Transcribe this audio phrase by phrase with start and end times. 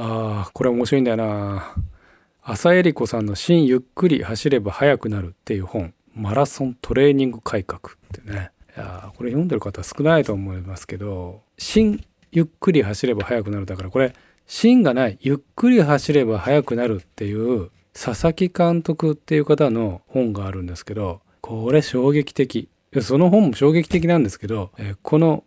[0.00, 1.74] ああ、これ面白いんだよな。
[2.40, 7.82] 浅江里子さんの新ゆっくり走れば速くなるっていう本、マラソントレーニング改革っ
[8.12, 8.52] てね。
[8.76, 14.14] いやこれ読んでる方少ないと思いますけど、新ゆっくり走れば速くなるだからこれ、
[14.46, 22.68] 芯がない、ゆっくり走れば速くなるっていう佐々木監督っていう方の本があるんですけど、これ衝撃的。
[23.00, 25.44] その本も衝撃的なんですけど、えこの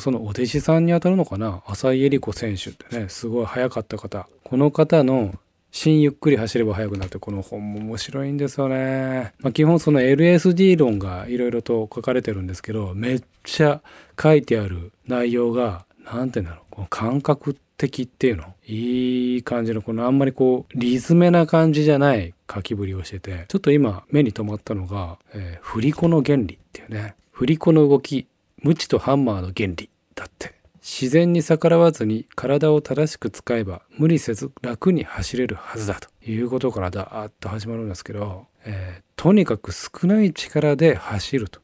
[0.00, 1.62] そのお弟子さんにあたるのかな？
[1.66, 4.28] 浅井恵理子選手ってねすごい速かった方。
[4.42, 5.34] この方の
[5.72, 9.32] 新ゆっくり走れば速くなってこの本も面白いんですよね。
[9.38, 13.80] まあ、基本その LSD 論がいろいろと書かれてるんですけどめっちゃ
[14.20, 16.74] 書いてある内容が何て言うんだろう。
[16.74, 18.44] この感覚的っていうの？
[18.66, 27.14] いい感じのこのあんまりこうリズメな感じじゃない書きぶりをしててちょっと今目に留まったのが、えー、振り子の原理っていうね。
[27.32, 28.26] 振り子の動き
[28.62, 30.52] 無知とハンマーの原理だって。
[30.82, 41.60] 自然に逆らわずに体を正しく使えば無理せず楽に走れるはずだということからだーっと始まるんですけど、えー、とにかく少ない力で走ると。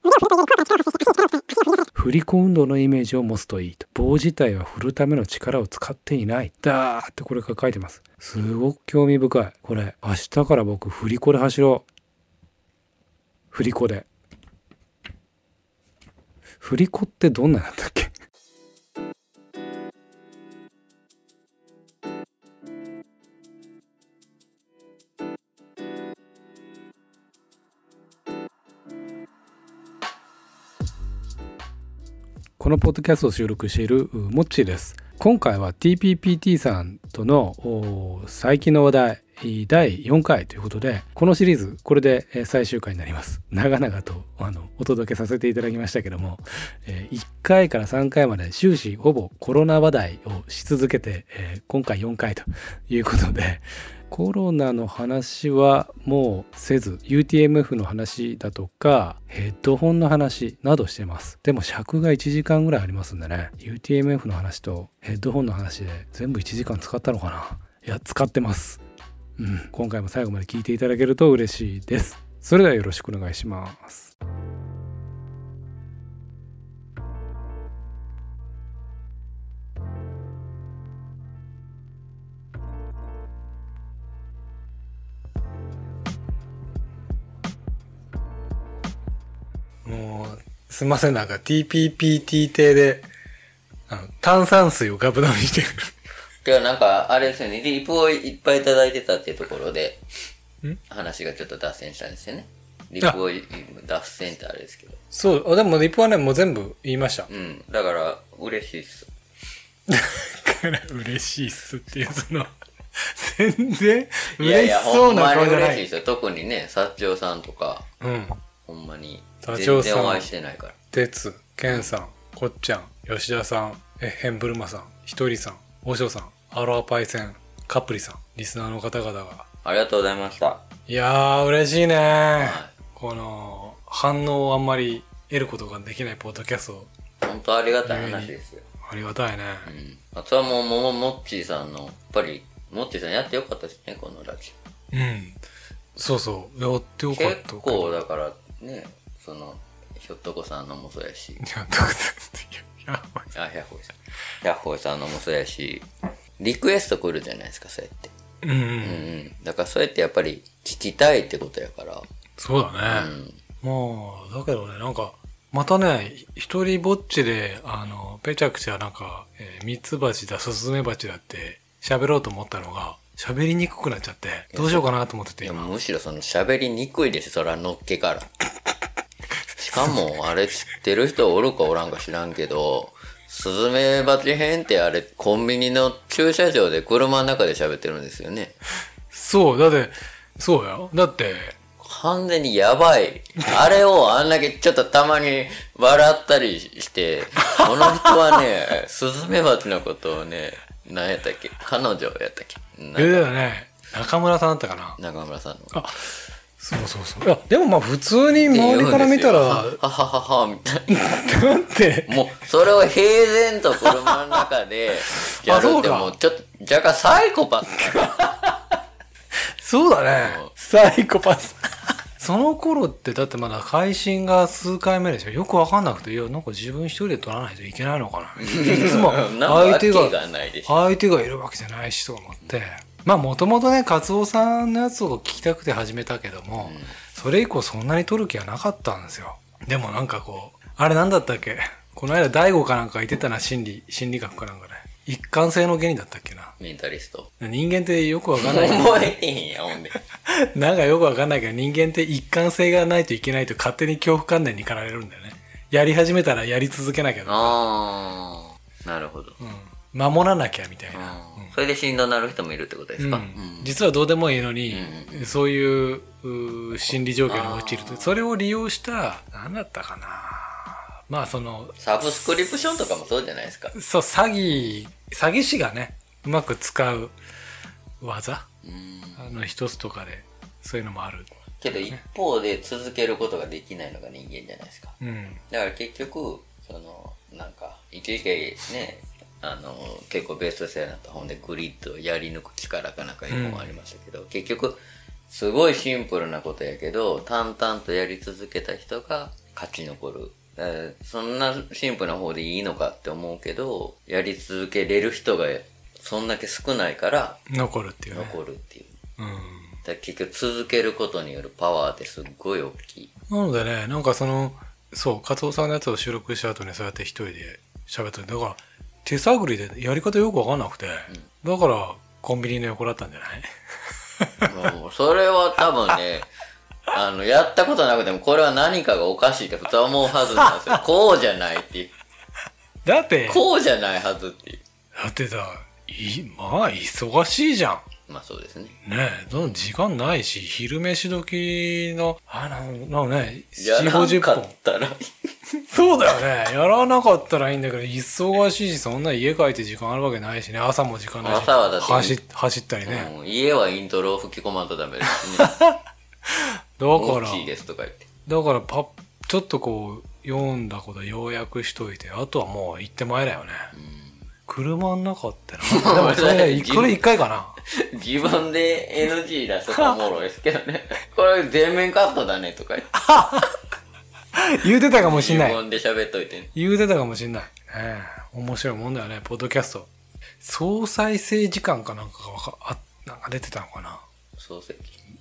[1.94, 3.86] 振り子運動のイメージを持つといいと。
[3.94, 6.52] 棒自体は振るための力を使っていない。
[6.60, 8.02] だーってこれが書いてます。
[8.18, 9.52] すごく興味深い。
[9.62, 11.92] これ、明日から僕振り子で走ろう。
[13.48, 14.04] 振り子で。
[16.58, 18.10] 振り子ってどんななんだっけ？
[32.58, 34.96] このポッドキャストを収録しているモッチーです。
[35.18, 39.22] 今回は TPPT さんとの最近の話題
[39.66, 46.38] 第4回ということでこのシリーズこれで最終回になります長々とあのお届けさせていただきましたけども
[46.86, 51.26] 1回から3回まで終始ほぼコロナ話題をし続けて
[51.66, 52.42] 今回4回と
[52.88, 53.60] いうことで
[54.16, 61.38] コロナの話はもうせず UTMF の話だとかヘッドホンの話などしてます。
[61.42, 63.50] でも尺が1時間ぐらいありますんでね。
[63.58, 67.58] UTMF の話とヘッドホンの話で全部1時間使ったのかな。
[67.86, 68.80] いや使ってます。
[69.38, 69.68] うん。
[69.70, 72.18] 今回も最後まで聞いていただけると嬉しいです。
[72.40, 74.16] それではよろしくお願いします。
[90.76, 93.02] すいません、なんか TPPT 系で、
[93.88, 95.68] あの炭酸水をガブ飲みしてる。
[96.46, 99.98] いや、なんか、あれですよね、リプをいっぱいいただいてたっていうところで、
[100.90, 102.46] 話がちょっと脱線したんですよね。
[102.90, 103.30] リプを
[103.86, 104.92] 脱線ってあれですけど。
[105.08, 107.26] そう、でもリプはね、もう全部言いました。
[107.30, 107.64] うん。
[107.70, 109.06] だから、嬉しいっす。
[109.88, 109.96] だ
[110.60, 112.46] から嬉しいっすっていう、その、
[113.38, 114.08] 全然
[114.38, 115.72] 嬉しそうな顔じゃない。
[115.72, 116.00] いやいや、ほんまに嬉しいですよ。
[116.02, 118.26] 特にね、薩長さんとか、うん。
[118.66, 119.22] ほんまに。
[119.46, 119.92] 座長さん。
[119.92, 120.74] 全然お会いしてないから。
[120.90, 127.34] 哲、健さん、こっちゃん、吉田さん、えヘンブルマさん、ひとりさん、おしょさん、アロアパイセン、
[127.66, 129.46] カプリさん、リスナーの方々が。
[129.64, 130.58] ありがとうございました。
[130.88, 132.48] いやー、嬉しいね
[132.94, 136.86] この、反応をあんまり得ることができないポッドキャスト。
[137.20, 138.62] 本当ありがたい話ですよ。
[138.90, 139.44] ありがたいね。
[139.68, 139.98] うん。
[140.20, 144.52] あとはもう、もも、もっちーさんの、やっぱり、もっちーさんやってよかったですね、このラジ
[144.92, 144.96] オ。
[144.96, 145.34] うん。
[145.96, 146.62] そうそう。
[146.62, 147.52] やってよかった。
[147.52, 148.86] 結構、だから、ね、
[149.26, 149.56] その、
[149.98, 151.32] ひょっとこさんのもそうやし。
[151.32, 151.88] ひょっとこさんっ
[153.34, 154.78] てあ、百歩さん。
[154.78, 155.82] さんのもそうやし、
[156.38, 158.10] リクエスト来るじゃないですか、そうやって。
[158.42, 159.44] うん、うん、うん。
[159.44, 162.00] だからそうやってやっぱり聞きたいってことやから。
[162.36, 163.10] そうだね。
[163.62, 165.12] うん、もう、だけどね、なんか、
[165.50, 175.66] またね、一人ぼっちで、あの、ぺちゃくちゃなんか、えー、ミツバチだ、スズメバチだって喋ろうと思ったのが、喋りにくくなっちゃって、どうしようかなと思ってて今。
[175.66, 178.20] むしろその喋りにくいですそれはのっけから。
[179.66, 182.92] しかも、あれ知ってる人おるかおらんか知らんけど、
[183.26, 188.54] スズメバチ編ってあれ、コンビニの駐車場で車の中で喋ってるんですよね。
[189.10, 189.90] そう、だって、
[190.38, 190.78] そうや。
[190.94, 191.34] だって、
[192.02, 193.22] 完全にやばい。
[193.58, 195.46] あれをあんだけちょっとたまに
[195.76, 197.24] 笑ったりして、
[197.58, 200.52] この人はね、 スズメバチのことをね、
[200.86, 201.50] 何やったっけ？
[201.64, 202.56] 彼女やったっけ？
[202.78, 203.70] えだよね。
[203.92, 205.58] 中村さんだったかな中村さんの。
[205.74, 205.84] あ、
[206.66, 207.24] そうそうそう。
[207.24, 209.38] いや、でもまあ普通に周りから見たら。
[209.38, 210.98] はははは、みたいな。
[211.54, 212.06] だって。
[212.08, 214.90] もう、それを平然と車の中で
[215.46, 216.42] やるってもう、ちょっと
[216.74, 217.68] 若干サイコパス
[219.62, 220.28] そうだね。
[220.56, 221.54] サイコパス。
[222.18, 228.44] その頃ってだってまだ配信が数回目でしょよくわかんなくていやなんか自分一人で撮らないといけないのかない
[228.88, 230.10] つも 相手が。
[230.66, 232.60] 相手がいるわけじゃないしとか思って
[233.06, 236.70] まあもともとねカツオさんのやつを聞きたくて始めたけども、
[237.14, 239.36] それ以降そんなに撮る気はなかったんですよ。
[239.68, 241.56] でもなんかこうあれなんだったっけ？
[241.94, 244.72] この間大悟かなんか言ってたな心理心理学かなんかね
[245.06, 246.52] 一貫性の原理だったっけな？
[246.58, 247.30] メンタリスト。
[247.40, 248.68] 人間ってよくわかんない。
[248.68, 249.90] 覚えてへんや、ほんで。
[250.56, 255.30] なんかよくわかんないけど人間って一貫性がないといけないと勝手に恐怖観念に駆られるんだよね。
[255.70, 259.32] やり始めたらやり続けなきゃああ、なるほど。
[259.40, 259.48] うん。
[259.92, 263.64] 守らなきゃみたいな、うんそれでしんどになる人もいるってことですか、うん。
[263.64, 264.74] 実はどうでもいいのに、
[265.24, 266.00] そういう
[266.78, 270.06] 心理状況に陥るとそれを利用した何だったかな。
[271.08, 273.70] まあそのサブスクリプションとかもそうじゃないですか？
[273.80, 277.08] そう詐欺詐欺師がねうまく使う
[278.02, 278.46] 技？
[278.64, 279.00] うん。
[279.26, 280.22] あの一つとかで
[280.60, 281.24] そういうのもある。
[281.58, 284.90] けど一方で続けることができないのが人間じゃないですか？
[285.00, 285.36] うん。
[285.50, 288.28] だから結局、その、なんか、一時期
[288.74, 288.98] ね、
[289.52, 289.74] あの、
[290.08, 294.76] 結構ベストセラーになった本でグリッドをやり抜く力かなんかいう本ありましたけど、結局、
[295.28, 300.30] すごいシンプルなことやけど、淡々とやり続けた人が勝ち残る。
[300.58, 305.46] えーそんなシンプルな方でいいのかって思うけど、やり続けれる人が
[306.00, 308.84] そんだけ少ないから残るっていうね残るっていう。
[309.18, 309.28] うん
[309.84, 313.10] だ結局続けることによるパワーってすっごい大きい。
[313.30, 314.52] なのでねなんかその
[314.92, 318.56] そうカツオさんのやつを収録した後にそうやって一人で喋ってだから
[319.06, 320.86] 手探りでやり方よくわかんなくて、
[321.44, 323.26] だからコンビニの横だったんじゃな
[324.68, 324.74] い？
[324.74, 326.20] もうそれは多分ね、
[326.86, 330.78] あの、やったことなくても、これは何かがおかしいって普通は思うはずなんですよ。
[330.84, 331.90] こうじゃないっていう。
[332.84, 334.60] だってこうじゃないはずっていう。
[335.02, 335.36] だってさ
[335.88, 338.64] いまあ忙しいじゃんまあそうですね。
[338.86, 344.88] ねえ時間ないし昼飯時のあなんなんねや4 5 0らんかっ分たら、
[345.68, 346.54] そうだよね。
[346.54, 350.58] やらなかったらいいんだけど忙しいしそんな家帰って時間あるわけないしね。
[350.58, 355.46] 朝も時間ないし朝はだって走走ったりね、うん家はイントロを吹き込まんとダメですしね。
[355.58, 358.06] だからですとか言って。
[358.28, 358.86] だからパッ
[359.28, 363.52] ちょっとこう読んだこと要約しといてあとはもう行ってまいだよね、
[364.46, 367.46] 車の中ってなでもそれ これ1回かな
[367.94, 370.86] 自分で NG 出すとかおもろいですけどね。
[371.16, 372.88] これ全面カットだねとか言って。
[374.64, 376.50] 言うてたかもしんない自分で喋っといてね。
[376.54, 377.42] 言うてたかもしんない。
[377.42, 378.02] ねえ
[378.32, 379.88] 面白いもんだよね、ポッドキャスト。
[380.38, 382.76] 総再生時間かなんかがわか、あ、
[383.06, 383.98] なんか出てたのかな。
[384.38, 384.74] 漱石。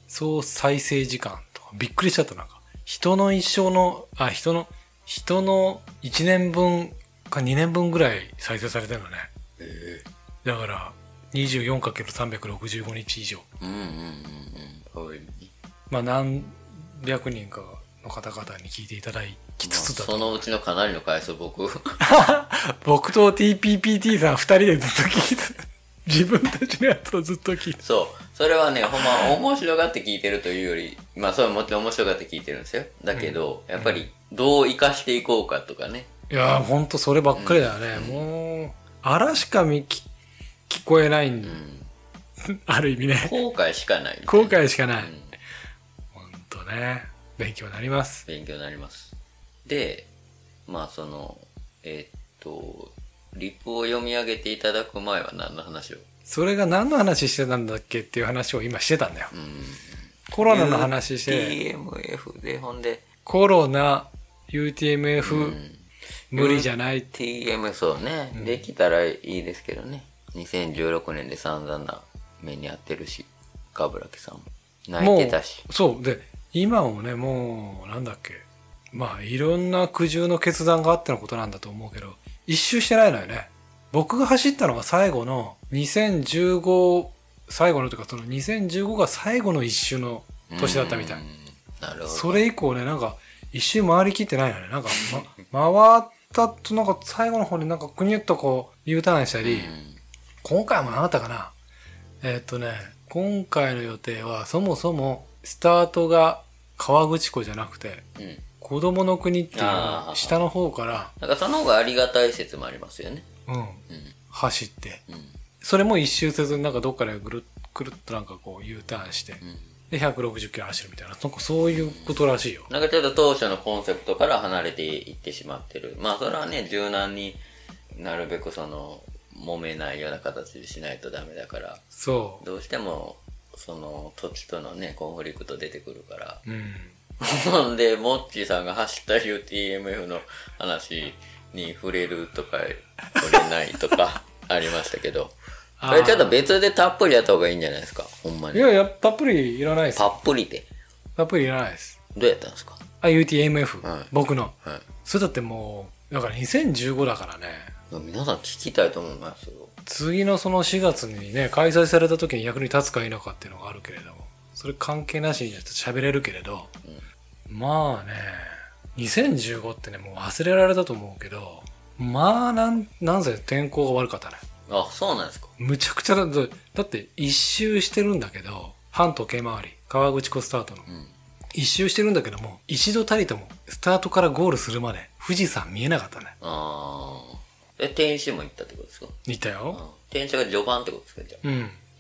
[0.08, 2.60] 総再生時間とか、びっくりしちゃったなんか。
[2.84, 4.68] 人の一生の、あ、人の、
[5.06, 6.94] 人の1年分
[7.36, 9.18] か2年分ぐらい再生されてるのね。
[10.44, 10.92] だから、
[11.34, 13.40] 24×365 日以上。
[13.62, 15.28] うんうんうんうん。
[15.90, 16.44] まあ何
[17.06, 17.62] 百人か
[18.04, 19.22] の方々に聞いていただ
[19.58, 21.64] きつつだとそのうちのかなりの回数僕、
[22.84, 25.66] 僕と TPPT さん二人でずっと聞いて
[26.08, 28.08] 自分たちのやつをずっと聞いてそう。
[28.36, 32.84] それはね、ほんま面白がって聞いてるというより、まあそれはもちろん面白がって聞いてるんですよ。
[33.04, 36.06] だけど、やっぱりどう活かしていこうかとかね。
[36.32, 40.04] いやーほんとそればっかりだよね、もうあらしか聞
[40.84, 42.62] こえないん、うん。
[42.66, 43.28] ある意味ね。
[43.30, 44.22] 後悔しかない。
[44.26, 45.22] 後悔しかない、うん。
[46.14, 47.04] ほんとね。
[47.38, 48.26] 勉強になります。
[48.28, 49.16] 勉強になります。
[49.68, 50.08] で、
[50.68, 51.38] まあその、
[51.84, 52.92] えーっと、
[53.36, 55.98] リプを読み上げていただく前は何の話を？
[56.24, 59.64] それが何の話してたんだっけっていう話を今してたんだよ、うん。
[60.32, 64.08] コロナの話して、TMF で、ほんで、コロナ
[64.50, 65.75] UTMF、うん
[66.42, 70.04] 無理じゃない、TM そうね、できたらいいですけどね。
[70.36, 72.02] 2016年で散々な
[72.42, 73.26] 目に遭ってるし、
[73.74, 74.42] かぶらけさんも。
[74.88, 75.64] 泣いてたし。
[75.70, 76.04] そう。
[76.04, 76.20] で
[76.54, 78.34] 今もねもうなんだっけ。
[78.92, 82.14] まあいろんな苦渋の決断があってのことなんだと思うけど
[82.48, 83.50] 一周してないのよね。
[83.92, 87.08] 僕が走ったのが最後の2015
[87.50, 90.24] 最後のというかその2015が最後の一周の
[90.60, 91.18] 年だったみたい。
[91.20, 91.26] うん。
[91.82, 92.08] なるほど。
[92.08, 93.18] それ以降ねなんか
[93.52, 94.70] 一周回りきってないのね。
[94.70, 94.90] なんか、
[95.52, 99.62] ま、 回ったとなんか最後の方になんかくにゅっとこう U ターンしたり、
[100.44, 101.52] 今回も何だったかな
[102.24, 102.74] えーっとね
[103.10, 106.42] 今回の予定はそもそもスタートが
[106.78, 108.04] 川口湖じゃなくて。
[108.60, 113.24] 子供の国っていうあー下の方から、なんかその方がありがたい説もありますよね。
[113.48, 113.66] うん、うん。
[114.32, 115.16] 走ってうん。
[115.62, 119.58] それも一周せずになんかどっかでぐるっくるっとなんかこう U ターンしてうん。
[119.90, 125.96] で160キロ走るみたいななんかそういうことらしいよなんかちょっと当初のコンセプトから離れていってしまってる。
[126.00, 127.36] まあそれはね、柔軟に
[127.98, 129.02] なるべくその、
[129.38, 133.18] 揉めないような形でしないとダメだから、そどうしても
[133.56, 136.42] その土地とのね、コンフリクト出てくるから。
[136.46, 136.74] うん。
[137.52, 140.20] ほんで、モッチーさんが走った UTMF の
[140.60, 141.14] 話
[141.54, 142.60] に触れるとか、
[143.16, 145.32] 触れないとかありましたけど、
[145.90, 148.58] あれちょっと別でたっぷりやった方がいいんじゃないですか、ほんまに。
[148.58, 150.16] いやいや、たっぷりいらないですたよ。
[150.20, 150.66] っぷりで。
[151.16, 152.00] たっぷりいらないです。
[152.16, 152.78] どうやったんですか？
[153.02, 154.54] あ、UTMF、はい僕の。
[154.64, 154.80] はい。
[155.04, 157.48] それだってもう、だから2015だからね。
[157.92, 159.70] 皆さん聞きたいと思いますよ。
[159.86, 164.26] 次のその4月にね、開催された時に役に立つか否かっていうのがあるけれども、
[164.56, 166.68] それ関係なしに喋れるけれど、
[167.48, 168.14] まあね、
[168.98, 171.62] 2015ってね、もう忘れられたと思うけど、
[172.00, 174.38] まあなん、なんせ天候が悪かったね。
[174.70, 175.48] あ、そうなんですか。
[175.58, 180.84] むちゃくちゃだ、だだって一周してるんだけど、半時計回り、川口湖スタートの。
[180.84, 181.08] ん
[181.54, 186.28] 一周してるんだけども、一度たりとも、スタートからゴールするまで、富士山見えなかったね。
[186.42, 187.38] ああ。
[187.80, 189.08] え、天使も行ったってことですか？
[189.28, 189.78] 見たよ。
[189.80, 191.48] うん天使が序盤ってことですかじゃあ。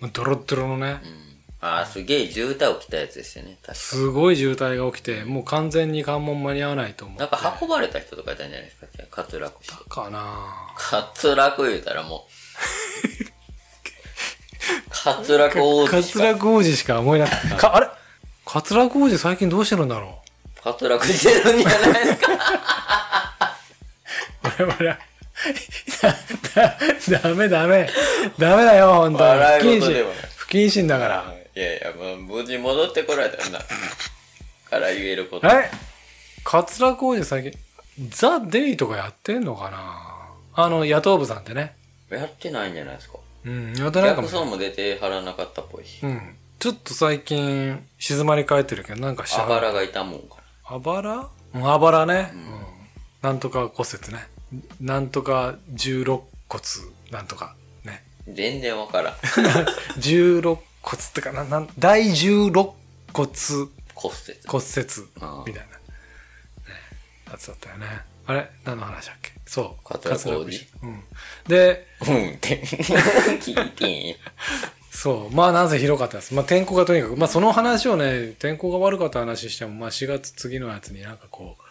[0.03, 0.11] うん。
[0.13, 1.67] ドロッドロのね、うん。
[1.67, 3.57] ああ、すげえ渋滞起きたやつですよね。
[3.61, 7.21] 確かすごい渋滞が起きて、もう完全に関門間に合わないと思って。
[7.21, 9.89] なんか運ばれた人とかいたんじゃないですかじゃあ滑落して。
[9.89, 10.73] かな
[11.23, 12.44] 滑落言うたらもう。
[15.05, 16.19] 滑落王子しか。
[16.19, 17.55] 桂王子しか思いなかった。
[17.55, 17.87] かあれ？
[18.45, 20.21] 桂王子最近どうしてるんだろ
[20.63, 22.33] 滑落してるんじゃないですか？
[24.43, 24.97] う我々は。
[26.55, 26.65] だ、
[27.11, 27.89] だ、ダメダメ。
[28.39, 29.39] ダメだよ、本当に。
[29.39, 30.17] 笑不謹慎い事でもない。
[30.37, 31.33] 不謹慎だから。
[31.55, 33.59] いやいや、もう無事戻ってこられたらな。
[33.59, 35.47] から言えること。
[35.47, 35.69] え？
[36.43, 37.53] 桂王子最近、
[38.09, 40.63] ザ・デイとかやってんのかな？
[40.63, 41.75] あの、野党部さんってね。
[42.09, 43.17] やってないんじゃないですか。
[43.45, 44.49] うん、やってないかもしれない。
[44.49, 45.99] 逆走も出てはらなかったっぽいし。
[46.03, 46.35] うん。
[46.59, 51.29] ちょっと最近、静まり返ってるけど、なんかしあばらがいたもんかあばら？
[51.53, 52.65] うんあばらね、うん
[53.21, 54.27] なんとか骨折ね。
[54.79, 56.05] なんとか16
[56.47, 56.63] 骨、
[57.11, 58.03] なんとかね。
[58.27, 58.33] な。
[58.33, 59.13] 全然わからん。
[59.99, 62.73] 16骨ってかな、なん、第16骨
[63.13, 64.39] 骨折。
[64.47, 65.77] 骨折みたいな。
[65.77, 65.79] ね、
[67.31, 67.85] やつだったよね。
[68.27, 68.49] あれ？
[68.63, 69.31] 何の話だっけ？
[69.45, 69.83] そう。
[69.87, 71.03] 桂小路桂うん。
[71.47, 72.61] で、うんって。
[72.65, 74.17] 聞いて
[74.91, 75.35] そう。
[75.35, 76.33] まあ、なんせ広かったです。
[76.33, 81.63] まあ、天候がとにかく、まあ、その話をね、天候が悪かった話しても、まあ、4月次のやつになんかこう、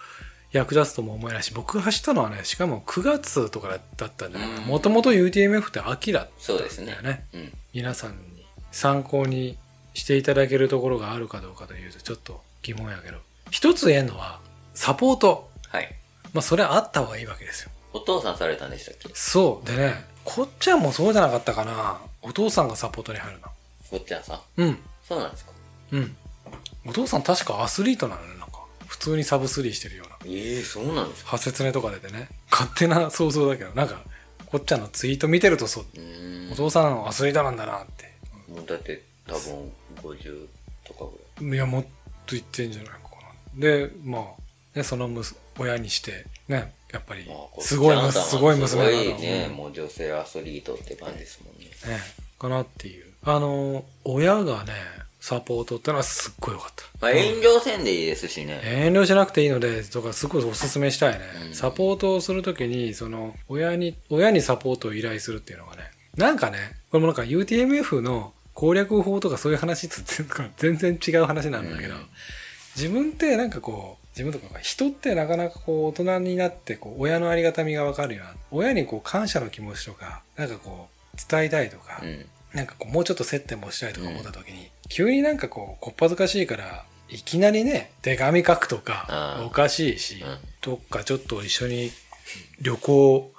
[0.52, 4.62] 役立つとも思えないし、僕が走ったのはね、しかも9月とかだったんじゃないかな。
[4.62, 7.02] うんもともと UTMF って秋だったそうですねんだよ。
[7.02, 7.26] ね。
[7.34, 7.52] うん。
[7.72, 9.58] 皆さんに参考に
[9.94, 13.18] していただけるところがあるかどうかというと、ちょっと疑問やけど。
[13.50, 14.38] 一つ言えんのは、
[14.74, 15.50] サポート。
[15.68, 15.92] はい。
[16.34, 17.70] まあ、それはあった方がいいわけですよ。
[17.92, 19.08] お父さんされたんでしたっけ？
[19.14, 19.66] そう。
[19.66, 22.00] でね、こっちはもうそうじゃなかったかな。
[22.22, 23.48] お父さんがサポートに入るの。
[23.90, 24.42] ごっちゃんさ？
[24.56, 24.62] ん。
[24.62, 24.78] うん。
[25.08, 25.52] そうなんですか？
[25.92, 26.16] うん。
[26.86, 28.64] お父さん確かアスリートなのね、なんか。
[28.88, 30.16] 普通にサブスリーしてるような。
[30.26, 31.36] ええそうなんですか？
[31.36, 32.28] 派切ねとか出てね。
[32.50, 34.02] 勝手な想像だけど、なんか、
[34.46, 36.56] こっちゃんのツイート見てるとそう、うーんお。
[36.56, 38.12] 父さんアスリートなんだなって。
[38.50, 39.72] もうだって多分
[40.02, 40.46] 50
[40.84, 41.04] とか
[41.38, 41.56] ぐらい。
[41.56, 41.88] いや、もっと
[42.30, 42.98] 言ってんじゃないか
[43.56, 43.60] な。
[43.60, 44.22] で、まあ、
[44.76, 47.24] ね、そのむす親にして、ね、やっぱり
[47.60, 51.66] すごいすごい娘すだなごいね、うんもう女性アスリートって感じですもんね。
[51.66, 52.00] ね、
[52.38, 53.06] かなっていう。
[53.24, 54.72] あの、親がね、
[55.18, 56.84] サポートってのはすっごい良かった。
[57.00, 58.60] まあ遠慮せんでいいですしね。
[58.62, 61.20] 遠慮しなくていいので、とかすごいおすすめしたいね。
[61.48, 66.58] うんサポートをするときに、その、親に、親にサポートを依頼するっていうのがね、なんかね、
[66.90, 69.96] これもなんか UTMF の攻略法とかそういう話と
[70.58, 72.06] 全然違う話なんだけど、うん
[72.76, 82.26] 自分ってなんかこう、自分とか人ってなかなかこう大人になってこう親のありがたみがわかるような、親にこう感謝の気持ちとか、なんかこう伝えたいとか、うん。
[82.54, 91.90] なんかこうもうちょっと接点もしたいとか思った時に、急になんかこうこっぱずかしいからいきなりね手紙書くとかおかしいし、うんどっかちょっと一緒に
[92.62, 93.32] 旅行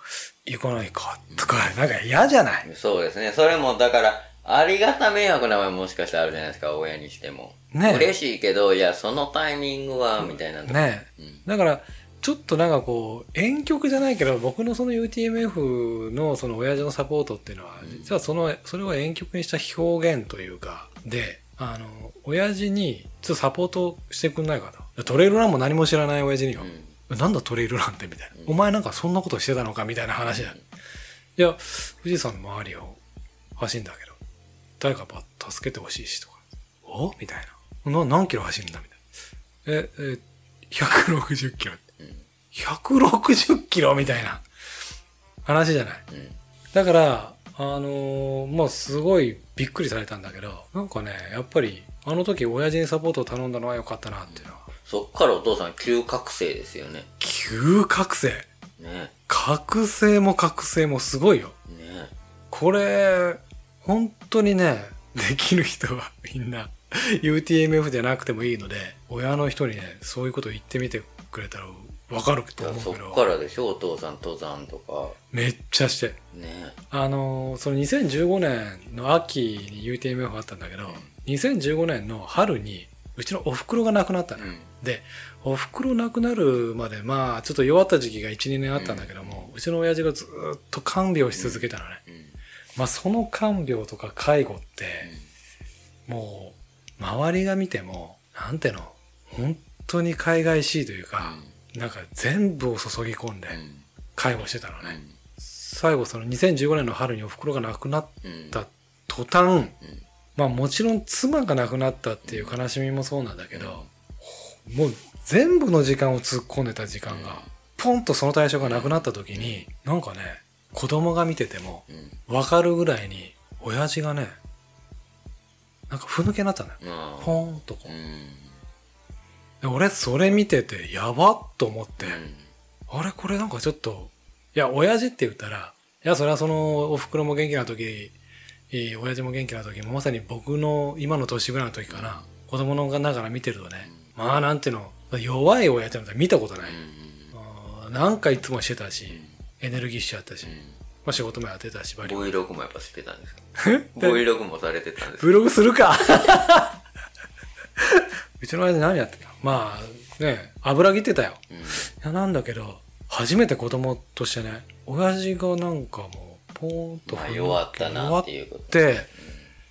[0.45, 2.69] 行かないかとかなんか嫌じゃない？
[2.75, 3.31] そうですね。
[3.31, 7.53] それもだから、ありがた迷惑な場合もしかしたらあるじゃないですか、親にしても。
[7.75, 7.93] ね。
[7.95, 10.67] 嬉しいけど、いや、そのタイミングは、みたいなの。
[10.67, 11.05] ね。
[11.19, 11.41] うん。
[11.45, 11.81] だから
[12.21, 21.85] ちょっとなんかこう遠曲じゃないけど僕のその UTMF のその親父のサポートっていうのは、実はそのそれを遠曲にした表現というかであの
[22.23, 25.03] 親父にちょっとサポートしてくんないかと。
[25.03, 27.17] トレイルランも何も知らない親父には、うん。
[27.19, 28.07] なんだトレイルランって？
[28.07, 28.51] みたいな、うん。
[28.53, 29.85] お前なんかそんなことしてたのか？
[29.85, 30.55] みたいな話だ、い
[31.35, 31.55] や
[32.01, 32.95] 富士山の周りを
[33.57, 34.13] 走るんだけど
[34.79, 36.33] 誰かば助けてほしいしとか。
[36.85, 37.13] お？
[37.19, 37.43] みたいな
[37.85, 38.95] な何キロ走るんだみた
[39.71, 40.19] いなええ
[40.71, 42.15] 160キロうん。
[42.51, 44.41] 160キロみたいな
[45.43, 46.29] 話じゃないうん。
[46.73, 57.03] だからあのーまあすごいびっくりされたんだけどなんかねやっぱりあの時親父にサポートを頼んだのは良かったなっていうのはそっからお父さん急覚醒ですよね。
[57.19, 58.29] 急覚醒
[58.79, 59.11] ね。
[59.27, 61.47] 覚醒も覚醒もすごいよ。
[61.69, 62.07] ね。
[62.51, 63.35] これ、
[63.81, 66.69] 本当にね、できる人はみんな
[67.21, 68.75] UTMF じゃなくてもいいので
[69.09, 71.01] 親の人にねそういうこと言ってみて
[71.31, 71.65] くれたら
[72.07, 73.11] 分かると思うそけど。
[73.11, 73.69] っからでしょ？
[73.69, 75.09] お父さん登山とか。
[75.31, 76.13] めっちゃして。
[76.35, 76.73] ね。
[76.91, 79.39] あのーその2015年の秋
[79.71, 80.87] に UTMF あったんだけど、
[81.25, 82.87] 2015年の春に
[83.17, 84.59] うちのお袋が亡くなったのよ、うん。
[84.83, 85.01] で
[85.43, 90.27] お袋亡くなるまでまあちょっと弱った時期が12年あったんだけども、うちの親父がずっ
[90.69, 92.13] と看病し続けたのね、うん。
[92.77, 94.85] まあその看病とか介護って、
[96.07, 96.64] もう
[96.99, 98.81] 周りが見てもなんていうの
[99.25, 101.35] 本当に海外しいというか、
[101.75, 103.81] なんか全部を注ぎ込んでうん。
[104.15, 105.15] 介護してたのね、うん。
[105.37, 108.49] 最後その2015年の春にお袋が亡くなっうん。
[108.51, 108.65] た
[109.07, 109.69] 途端、
[110.37, 113.85] まあもちろん妻が亡くなったっていう悲しみもそうなんだけど、
[114.73, 114.93] もう
[115.25, 117.41] 全部の時間を突っ込んでた時間が、
[117.77, 120.19] ポンとその対象がなくなった時に、なんかね、
[120.71, 121.83] 子供が見てても
[122.29, 122.35] うん。
[122.35, 124.29] わかるぐらいに、親父がね、
[125.89, 126.75] なんかふぬけになったのよ。
[126.87, 127.23] ああ。
[127.23, 127.81] ポーンとこ
[129.63, 129.67] う。
[129.67, 132.33] 俺それ見ててやばっと思って、うん。
[132.99, 133.11] あれ？
[133.11, 134.09] これなんかちょっと、
[134.55, 135.73] いや、親父って言ったら、
[136.03, 138.11] いや、それはその、お袋も元気な時、
[138.71, 146.71] 親父も元気な時、まさに僕の今の年ぐらいの時かな、子供のながら見てるとね、まあなんていうの、弱い親父なんて見たことない。
[147.91, 149.07] なんかいつもしてたし、
[149.61, 150.45] エネルギッシュあったし、
[151.05, 152.31] まあ仕事もやってたし、バリバリ。
[152.31, 153.41] Vlog もやっぱしてたんですか？
[153.97, 155.21] Vlog もされてたんです。
[155.21, 155.97] かブログするか。
[158.41, 159.29] うちの親父何やってた？
[159.41, 161.33] まあね、油切ってたよ。
[161.49, 161.57] うん。
[161.57, 161.61] い
[162.03, 169.05] やなんだけど初めて子供としてね親父がなんかもうポーンとまあ弱ったなっていうこと弱って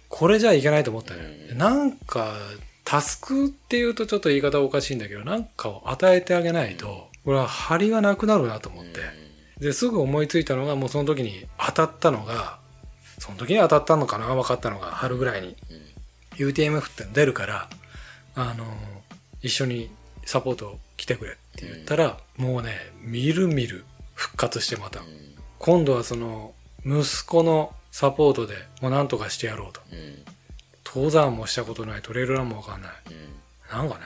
[0.08, 1.58] これじゃいけないと思ったね、うん。
[1.58, 2.34] なんか
[2.84, 9.00] タスクっていうとちょっと言い方おかしいんだけどなんかを与えてあげないとこれは張りがなくなるなと思って、
[9.58, 12.58] ですぐ思いついたのがもうその時に当たったのが
[13.18, 15.56] その時に当たったのかな分かったのが春ぐらいに。
[16.36, 17.68] UTMF って出るから
[18.34, 18.64] あの
[19.40, 19.88] 一緒に
[20.24, 25.06] サポート来てくれって言ったら、もうねみるみる復活してまた、うん。
[25.58, 26.52] 今度はその
[26.84, 29.80] 息子のサポートでもう何とかしてやろうと。
[29.92, 30.24] うん。
[30.84, 32.90] 登山もしたことないトレイルランも分かんない。
[33.70, 33.76] うん。
[33.76, 34.00] なんかね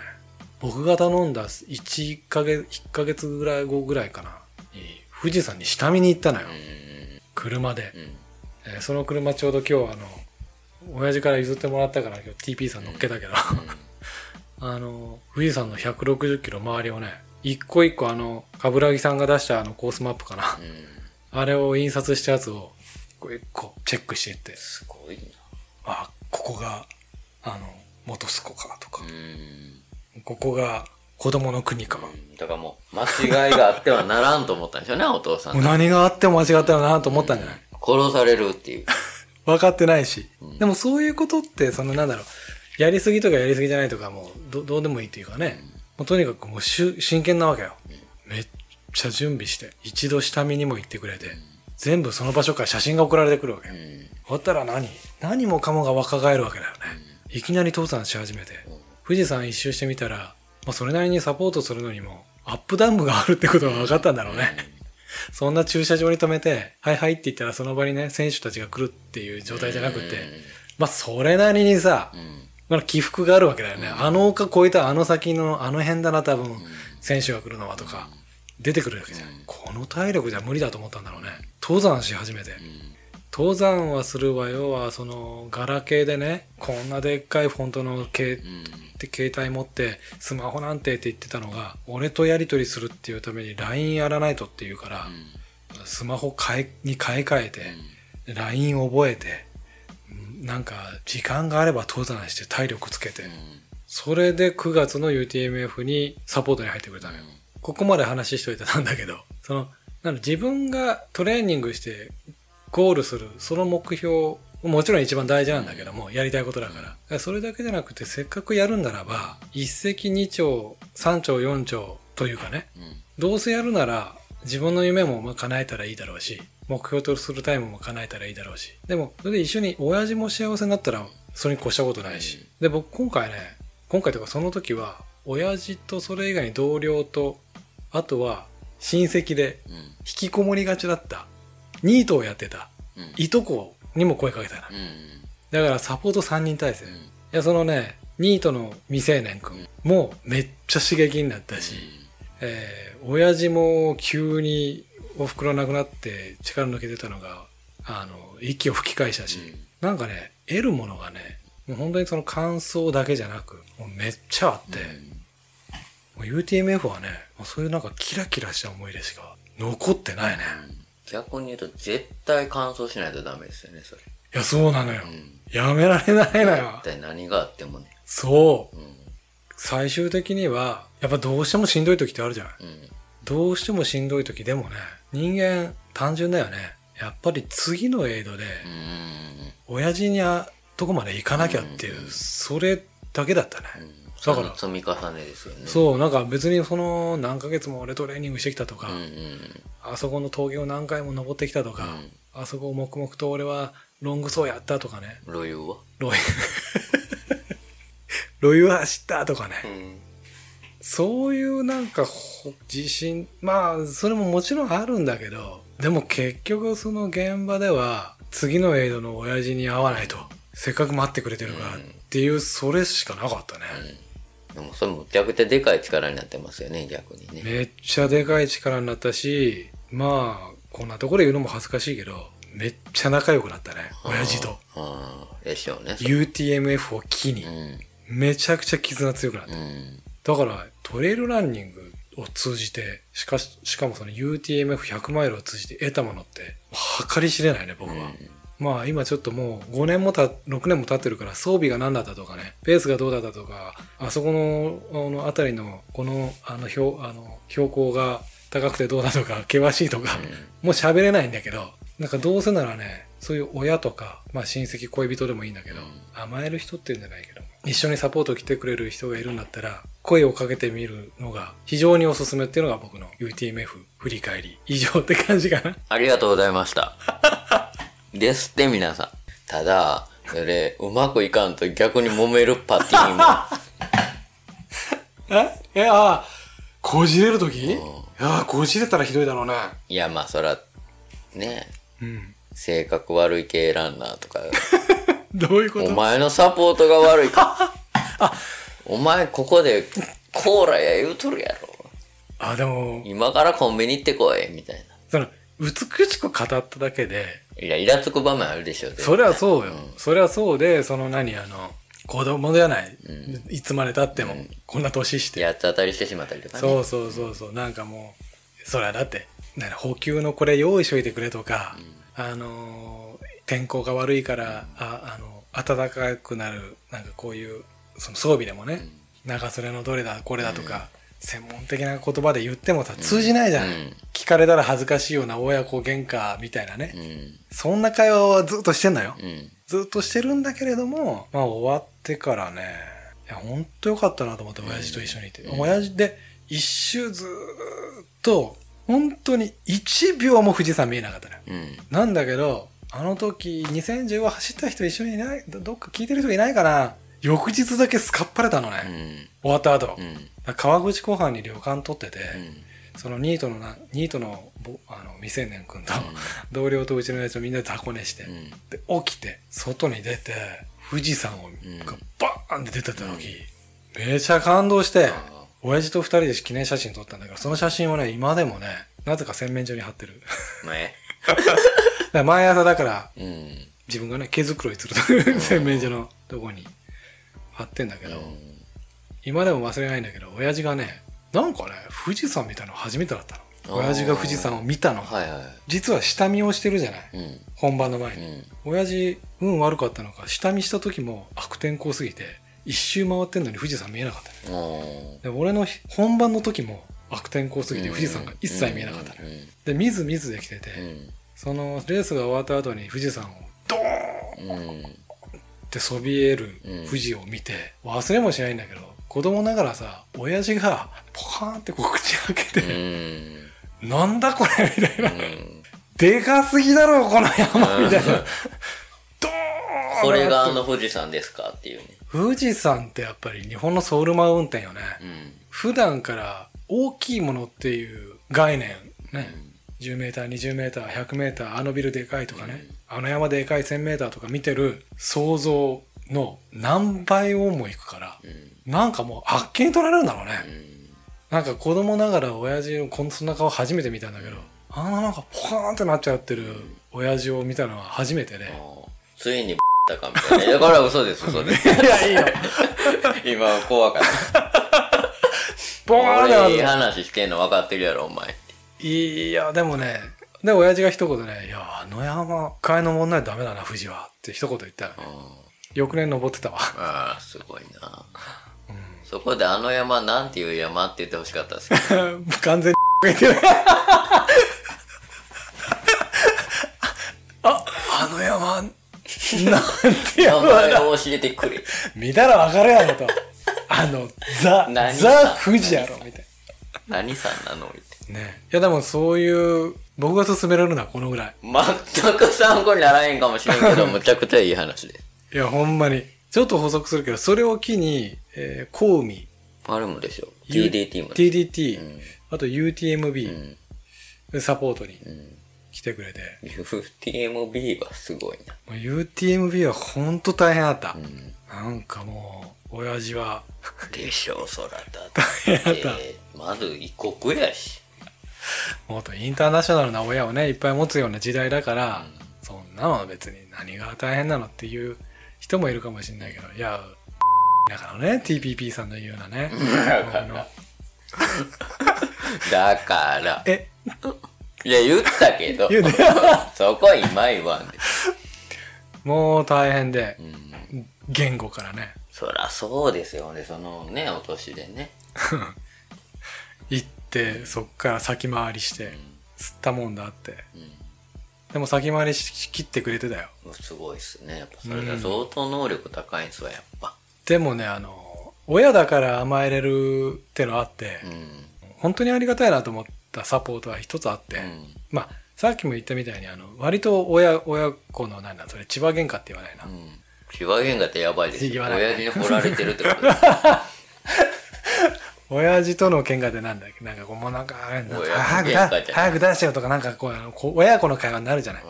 [0.60, 4.30] 僕が頼んだ1ヶ月1ヶ月ぐらい後ぐらいかな。
[4.74, 4.80] に
[5.20, 6.48] 富士山に下見に行ったのよ、
[7.34, 8.10] 車で、うん
[8.66, 10.06] えーその車ちょうど今日あの
[10.94, 13.32] 親父から譲ってもらったから今日 TP さん乗っけたけど、
[14.60, 20.58] あの富士山の160キロ周りをね一個一個あの冠城さんが出したあのコースマップかな。
[20.60, 20.88] うん。
[21.30, 22.72] あれを印刷したやつを
[23.18, 24.56] 一個一個チェックしていって。
[24.56, 25.22] すごいな。
[25.84, 26.86] あここが
[27.42, 27.74] あの
[28.06, 29.04] 元栖湖かとか。
[29.04, 29.82] う、ん。
[30.24, 30.84] ここが
[31.16, 38.86] 子供の国か、もだからもう間違いがあってはならんと思ったんでしょうねお父さんう何があっても間違ったよなと思ったんじゃない、殺されるっていう。
[39.46, 42.24] 分かってないし、うんでもそういうことってそのなんだろう
[42.82, 45.64] やりすぎとかやりすぎじゃないとかもうどどうでもいいっていうかね、
[45.96, 47.74] もうとにかくもうしゅ真剣なわけよ、
[48.26, 48.46] めっ
[48.92, 51.30] ちゃ準備して一度下見にも行ってくれて、
[51.76, 54.06] 全部その場所から写真が送られてくるわけよ、うん。
[54.22, 54.88] ほったら何？
[55.20, 56.78] 何もかもが若返るわけだよね、
[57.30, 58.52] いきなり登山し始めて、
[59.06, 60.34] 富士山一周してみたら、
[60.66, 64.77] まあ、それなりにサポートするのにもアップダウンがあるってことが分かったんだろうね、
[65.32, 70.16] そんな駐車場に止めて、はいはいって言ったらその場にね、選手たちが来るっていう状態じゃなくて、
[70.78, 73.88] まあそれなりにさ、うんまあ起伏があるわけだよね。
[73.88, 76.56] あの丘越えたあの先のあの辺だな多分、
[77.00, 78.08] 選手が来るのはとか、
[78.60, 79.28] 出てくるわけじゃん。
[79.46, 81.30] この体力じゃ無理だと思ったんだろうね。
[81.62, 82.52] 登山し始めて。
[83.32, 88.88] 登山はするわよは、その、ガラケーでね、こんなでっかいフォントの携うん。
[88.98, 95.06] で携帯持ってスマホなんてって言ってたのが俺とやり取りするっていうために LINE やらないとっていうから、
[95.84, 99.46] スマホ買いに買い替えて、LINE 覚えて
[100.10, 100.74] うんなんか
[101.06, 103.22] 時間があれば登山して体力つけて、
[103.86, 107.22] それで9月の UTMF にサポートに入ってくれたのよ、
[107.60, 109.68] ここまで話しといてたんだけどその
[110.02, 112.10] な自分がトレーニングして
[112.70, 117.18] ゴールするその目標もちろん一番大事なんだけども、やりたいことだから。
[117.20, 122.68] それだけじゃなくて、せっかくやるんならば、一石二鳥、三鳥四鳥というかね、
[123.18, 128.72] どうせやるなら、自分の夢もまあ叶えたらいいだろうし、目標とするタイムも叶えたらいいだろうし。
[128.88, 132.44] でも、それで一緒に親父も幸せになったら、それに越したことないし。
[132.60, 133.36] で、僕今回ね、
[133.88, 137.38] 今回とかその時は、親父とそれ以外に同僚と、
[137.92, 138.46] あとは
[138.80, 141.26] 親戚でうん引きこもりがちだった、
[141.82, 143.12] ニートをやってた、うん。
[143.16, 144.68] いとこにも声かけたな。
[144.70, 145.22] うん。
[145.50, 146.84] だからサポート3人体制。
[146.84, 146.96] いうん。
[147.32, 149.68] や、そのね、ニートの未成年くん。
[149.84, 151.74] もめっちゃ刺激になったし、
[152.40, 154.84] えー親父も急に
[155.18, 157.46] お袋亡くなって力抜けてたのが、
[157.84, 159.38] あの、息を吹き返したし、
[159.80, 161.38] なんかね、得るものがね、
[161.68, 164.78] もう本当にその感想だけじゃなく、もうめっちゃあって、
[166.16, 167.08] もう UTMF はね、
[167.44, 170.42] そういうなんかキラキラした思い出しか残ってないね。
[171.10, 174.02] 逆に言うと絶対乾燥しないとダメですよね、それ。
[174.02, 175.02] いや、そうなのよ。
[175.06, 176.90] んやめられないのよ一。
[176.90, 177.86] 体何があってもね。
[178.04, 178.76] そう。
[178.76, 178.94] うん。
[179.56, 182.46] 最終的には、やっぱどうしてもしんどい時ってあるじゃん。
[182.46, 182.88] うん。
[183.24, 184.76] どうしてもしんどい時でもね、
[185.12, 186.56] 人間単純だよね。
[187.00, 189.74] やっぱり次のエイドで、うん。
[189.76, 193.66] 親父にあとこまで行かなきゃっていう、それだけだったね。
[194.24, 195.66] だから積み重ねですよね。
[195.66, 199.08] そう、なんか別にその何ヶ月も俺トレーニングしてきたとか、うんうん。
[199.82, 205.78] あそこの峠を何回も登ってきたとか、うんあそこを黙々と俺はロング走やったとかね、余裕は？
[205.98, 206.16] ロイ、
[208.38, 209.98] ロイは走ったとかね、ん。
[210.80, 220.16] そういうなんかほ自信、まあそれももちろんあるんだけど、でも結局その現場では次のエイドの親父に会わないと、
[220.54, 223.64] せっかく待ってくれてるからっていうそれしかなかったね。
[224.54, 227.42] でもそれむちゃくちゃでかい力になってますよね、逆にね。
[227.44, 234.58] めっちゃでかい力になったし、まあ、こんなところで言うのも恥ずかしいけど、めっちゃ仲良くなったね、親父と。
[234.74, 235.96] ああ、でしょうね。
[236.00, 237.78] UTMF を機にう、ん。
[238.08, 239.54] めちゃくちゃ絆強くなった。
[239.54, 240.02] うん。
[240.24, 246.56] だから、トレイルランニングを通じて、しかし、しかもその UTMF100 マイルを通じて得たものって、
[247.14, 248.12] 計り知れないね、僕は。
[248.58, 260.18] まあ今ちょっともう5年もた、6年も経ってるから装備が何だったとかね、ペースがどうだったとか、あそこの、あの、あたりの、この、あの、標、あの、標高が高くてどうだとか、険しいとか、
[260.62, 265.80] もう喋れないんだけど、なんかどうせならね、そういう親とか、まあ親戚、恋人でもいいんだけど、
[266.14, 273.66] 甘える人っていうんじゃないけど、一緒にサポート来てくれる人がいるんだったら、声をかけてみるのが非常におすすめっていうのが僕の UTMF
[273.98, 274.58] 振り返り。
[274.66, 275.76] 以上って感じかな。
[275.88, 276.96] ありがとうございました。
[278.18, 279.08] ですって皆さん。
[279.48, 283.24] ただ、それ、うまくいかんと逆に揉めるパティーンも。
[285.74, 285.82] え？
[285.82, 286.24] え、ああ、
[286.80, 287.78] こじれるときいや
[288.40, 289.54] あ、こじれたらひどいだろうね。
[289.88, 290.58] いや、まあ、そら、
[291.34, 291.68] ね、
[292.02, 292.34] うん。
[292.54, 294.40] 性格悪い系ランナーとか、
[295.34, 295.86] どういうこと？
[295.86, 297.72] お前のサポートが悪いか。
[298.84, 299.84] お前ここで
[300.32, 301.68] コーラや言うとるやろ。
[302.40, 305.26] あ、でも、今からコンビニ行ってこい、みたいその、
[305.60, 305.70] 美
[306.10, 307.47] しく語っただけで、な。
[307.60, 309.74] いや、イラつく場面あるでしょ、絶対それはそうよ。
[309.96, 311.72] それはそうで、その何、あの、
[312.06, 312.96] 子供じゃない。
[313.50, 314.34] いつまで経っても、
[314.66, 315.44] こんな年して。
[315.44, 316.60] 八つ当たりしてしまったりとかね。
[316.60, 317.52] そうそうそうそう。
[317.52, 318.14] なんかも
[318.64, 321.76] う、それはだって、何補給のこれ用意しといてくれとか、
[322.14, 327.64] あのー、天候が悪いから、あ、あの、暖かくなる、なんかこういう、
[327.98, 328.88] その装備でもね、
[329.24, 330.88] 長袖のどれだ、これだとか、
[331.18, 333.68] 専門的な言葉で言ってもさ、通じないじゃん。
[333.68, 336.92] うん聞かれたら恥ずかしいような親子喧嘩みたいなね。
[336.92, 337.38] うん。
[337.52, 339.14] そんな会話はずっとしてんのよ。
[339.16, 339.48] うん。
[339.68, 342.62] ずっとしてるんだけれども、まあ終わってからね、
[343.26, 345.44] いや、ほんとよかったなと思って、親父と一緒にいて。
[345.56, 347.32] 親父で、一周ずーっ
[348.22, 348.56] と、
[348.88, 351.40] 本当に1秒も富士山見えなかったのよ。
[351.46, 351.78] うん。
[351.90, 358.82] なんだけど、あの時、2015走った人一緒にいない、どどっか聞いてる人いないかな翌日だけスカッパれたのね。
[358.84, 359.28] うん。
[359.42, 359.96] 終わった後。
[359.98, 360.54] うん。
[360.54, 362.98] 川口湖畔に旅館取ってて、うん。
[362.98, 365.92] そのニートのな、ニートのぼあの未成年君と、
[366.52, 368.50] 同僚とうちのやつをみんなで雑魚寝して、うん。
[368.70, 370.32] で、起きて、外に出て、
[370.90, 371.52] 富士山を、ん
[371.84, 373.36] がバーンって出てた時、
[373.96, 375.10] めちゃ感動して、
[375.62, 378.68] 親父と二人で記念写真撮ったんだけど、その写真をね、今でもね、
[379.04, 380.22] なぜか洗面所に貼ってる。
[380.64, 380.94] 前
[381.26, 381.42] だか
[382.12, 383.68] ら毎朝だから、うん。
[383.88, 386.66] 自分がね、毛づくろいすると洗面所のとこに
[387.58, 388.22] 貼ってんだけど、
[389.24, 391.72] 今でも忘れないんだけど、親父がね、なんかね、
[392.04, 393.76] 富士山見たの初めてだったの。
[393.76, 395.02] 親父が富士山を見たの。
[395.02, 395.42] はいはい。
[395.66, 397.10] 実は下見をしてるじゃない。
[397.14, 397.40] うん。
[397.56, 398.26] 本番の前に。
[398.26, 398.44] うん。
[398.64, 402.24] 親父、運悪かったのか、下見した時も悪天候すぎて、
[402.64, 405.18] 一周回ってんのに富士山見えなかったね。
[405.24, 409.48] で、俺の本番の時も悪天候すぎて富士山が一切見えなかったね。
[409.64, 411.10] で、見ず見ずできてて、うん。
[411.34, 413.28] そのレースが終わった後に富士山を
[413.66, 414.68] ドーンうん。
[414.68, 414.96] うん。
[415.68, 422.60] ってそびえる富士を見て、忘れもしないんだけど子供ながらさ親父がポカーンってこう口開けて、
[423.82, 425.62] うん、なんだこれみたいな、うん、
[425.96, 428.24] でかすぎだろうこの山みたいな、うん、
[429.20, 431.84] ドーンこれがあの富士山ですかっていうね。
[432.10, 438.70] 富士山ってやっぱり日本のソウルマウンテンよね、うん、普段から大きいものっていう概念
[439.12, 439.47] ね、うん。
[439.80, 448.18] 10m、20m、100m、あのビルでかいとかね、あの山でかい 1000m とか見てる想像の何倍をもいくから、
[448.66, 450.32] なんかもうあっけに取られるんだろうね。
[451.30, 454.36] なんか子供ながら親父のこんな顔初めて見たんだけど、
[454.70, 456.44] あのなんかポカーンってなっちゃってる
[456.92, 458.52] 親父を見たのは初めてで、ね。
[459.16, 459.56] ついに
[459.88, 460.44] だかみたいな。
[460.44, 461.68] いや、これは嘘です、嘘です。
[461.68, 462.24] いや、いいよ。
[463.24, 464.52] 今、怖かった。
[465.86, 466.54] ボーンって。
[466.56, 468.34] いい話してんの分かってるやろ、お前。
[468.80, 470.00] いや、でもね、
[470.44, 474.10] で、親父が一言ね、いや、あの山、替えの問題ダメだな、富士は。
[474.18, 475.48] って一言言ったらねうん。
[475.74, 476.58] 翌年登ってたわ。
[476.76, 478.06] ああ、すごいな。
[479.04, 482.20] そこであの山なんていう山って言ってほしかったですけど。
[482.44, 482.76] 完全に。
[487.42, 487.64] あ、
[488.02, 488.74] あの山、なんて
[490.18, 490.54] 名山だ。
[490.54, 491.64] 前を教えてくれ。
[491.96, 493.06] 見たらわかるやろと。
[493.68, 494.08] あの、
[494.42, 496.24] ザ、何ザ・富士やろ、みたい
[496.86, 497.78] 何さんなのって。
[497.80, 497.87] な。
[498.08, 498.40] ね。
[498.52, 501.34] いや、でもそういう、僕が勧められるのはこのぐらい。
[501.42, 505.04] 全く参考にならへんかもしれんけど、 むちゃくちゃいい話です。
[505.34, 506.04] いや、ほんまに。
[506.30, 509.26] ちょっと補足するけど、それを機に、えー、コウミ、
[509.66, 510.28] あるもでしょ。
[510.46, 511.14] U- TDT もね。
[511.14, 513.56] TDT、うんあと UTMB、
[514.40, 515.38] サポートにうん。
[515.72, 518.54] 来てくれて、UTMB はすごいな。
[518.66, 520.94] もう UTMB はほんと大変だった。
[520.94, 521.34] うん。
[521.48, 523.44] なんかもう、親父は、
[523.92, 524.82] でしょう、そらだっ。
[525.72, 525.96] ってた
[526.36, 527.77] まず異国やし。
[528.88, 532.06] もっとインターナショナルな親をね、いっぱい持つような時代だから、
[532.42, 534.96] そんなの別に何が大変なのっていう
[535.38, 536.80] 人もいるかもしれないけど、いや、
[537.68, 539.50] だからね、TPP さんの言うようなね。
[542.50, 543.42] だから。
[543.46, 543.68] え、
[544.64, 545.68] いや、言ったけど。
[546.54, 547.78] そこ今言わんで。
[549.04, 550.86] もう大変でう、ん。
[551.08, 553.44] 言語からね、そらそうですよね。
[553.44, 554.90] そのね、お年でね。
[556.70, 558.92] 行って、そっから先回りして、
[559.38, 560.44] 吸ったもんだって。
[560.54, 560.70] うん。
[561.52, 563.28] でも先回りしきってくれてたよ。
[563.46, 563.54] うん。
[563.54, 564.40] すごいっすね。
[564.40, 566.94] やっぱそれが相当能力高いんすわ、やっぱ。
[567.24, 571.44] でもね、あの、親だから甘えれるってのあって、うん。
[571.78, 574.66] 本当にありがたいなと思ったサポートは一つあって、うん。
[574.90, 579.64] まあ、さっきも言ったみたいに、あの、割と親、親子の、なんだ、それ、千葉喧嘩って言わないな。
[579.64, 580.00] うん。
[580.32, 581.52] 千葉喧嘩ってやばいですよ。
[581.52, 583.18] 言わない親父に掘られてるってことです。
[585.30, 586.84] 親父との喧嘩ってなんだっけ？
[586.84, 591.62] なんかこう、もうなんか、あれなんか早くだ喧嘩じゃない早く出してよとか、なんかこう、こう親子の会話になるじゃない。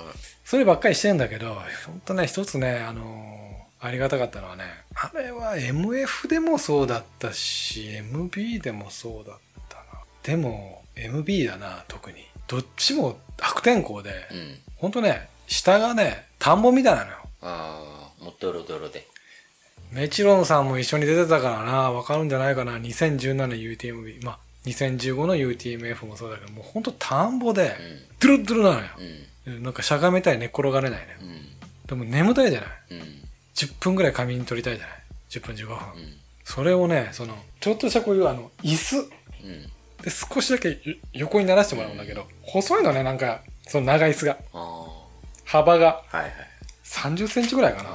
[0.44, 1.55] そればっかりしてんだけど、
[1.87, 9.37] 本当ね、一つね、あのありがたかったのはね、あれは MF でもそうだったし、MB でもそうだっ
[9.68, 9.83] たな。
[10.23, 12.27] でも、MB だな、特に。
[12.47, 14.59] どっちも悪天候で、うん。
[14.77, 17.16] ほんとね、下がね、田んぼみたいなのよ。
[17.42, 17.83] あ
[18.21, 19.07] あ、もうドロドロで。
[19.92, 22.79] メチロンさんも一緒に出てたからな、わかるんじゃないかな。
[22.79, 24.24] 2017UTMB。
[24.24, 27.74] まあ、2015の UTMF もそうだけど、もうほんと田んぼで、
[28.20, 28.87] ドゥルドゥルなのよ。
[29.46, 29.62] うん。
[29.62, 31.07] なんかしゃがめたい寝っ転がれないね。
[31.20, 31.87] うん。
[31.87, 32.70] でも眠たいじゃない。
[32.90, 32.98] うん。
[33.55, 34.96] 10分ぐらい仮眠取りたいじゃない。
[35.31, 35.74] 10分15分。
[35.74, 36.16] うん。
[36.44, 39.07] それをね、その、ちょっとしたこういうあの、椅子うん。
[40.03, 40.77] で少しだけよ
[41.12, 44.38] 横にならしてもらうんだけど、細いのね、なんか、その長い椅子が。
[44.53, 44.87] あ
[45.44, 46.16] 幅があ。
[46.18, 46.33] はいはい。
[46.85, 47.90] 30センチぐらいかな。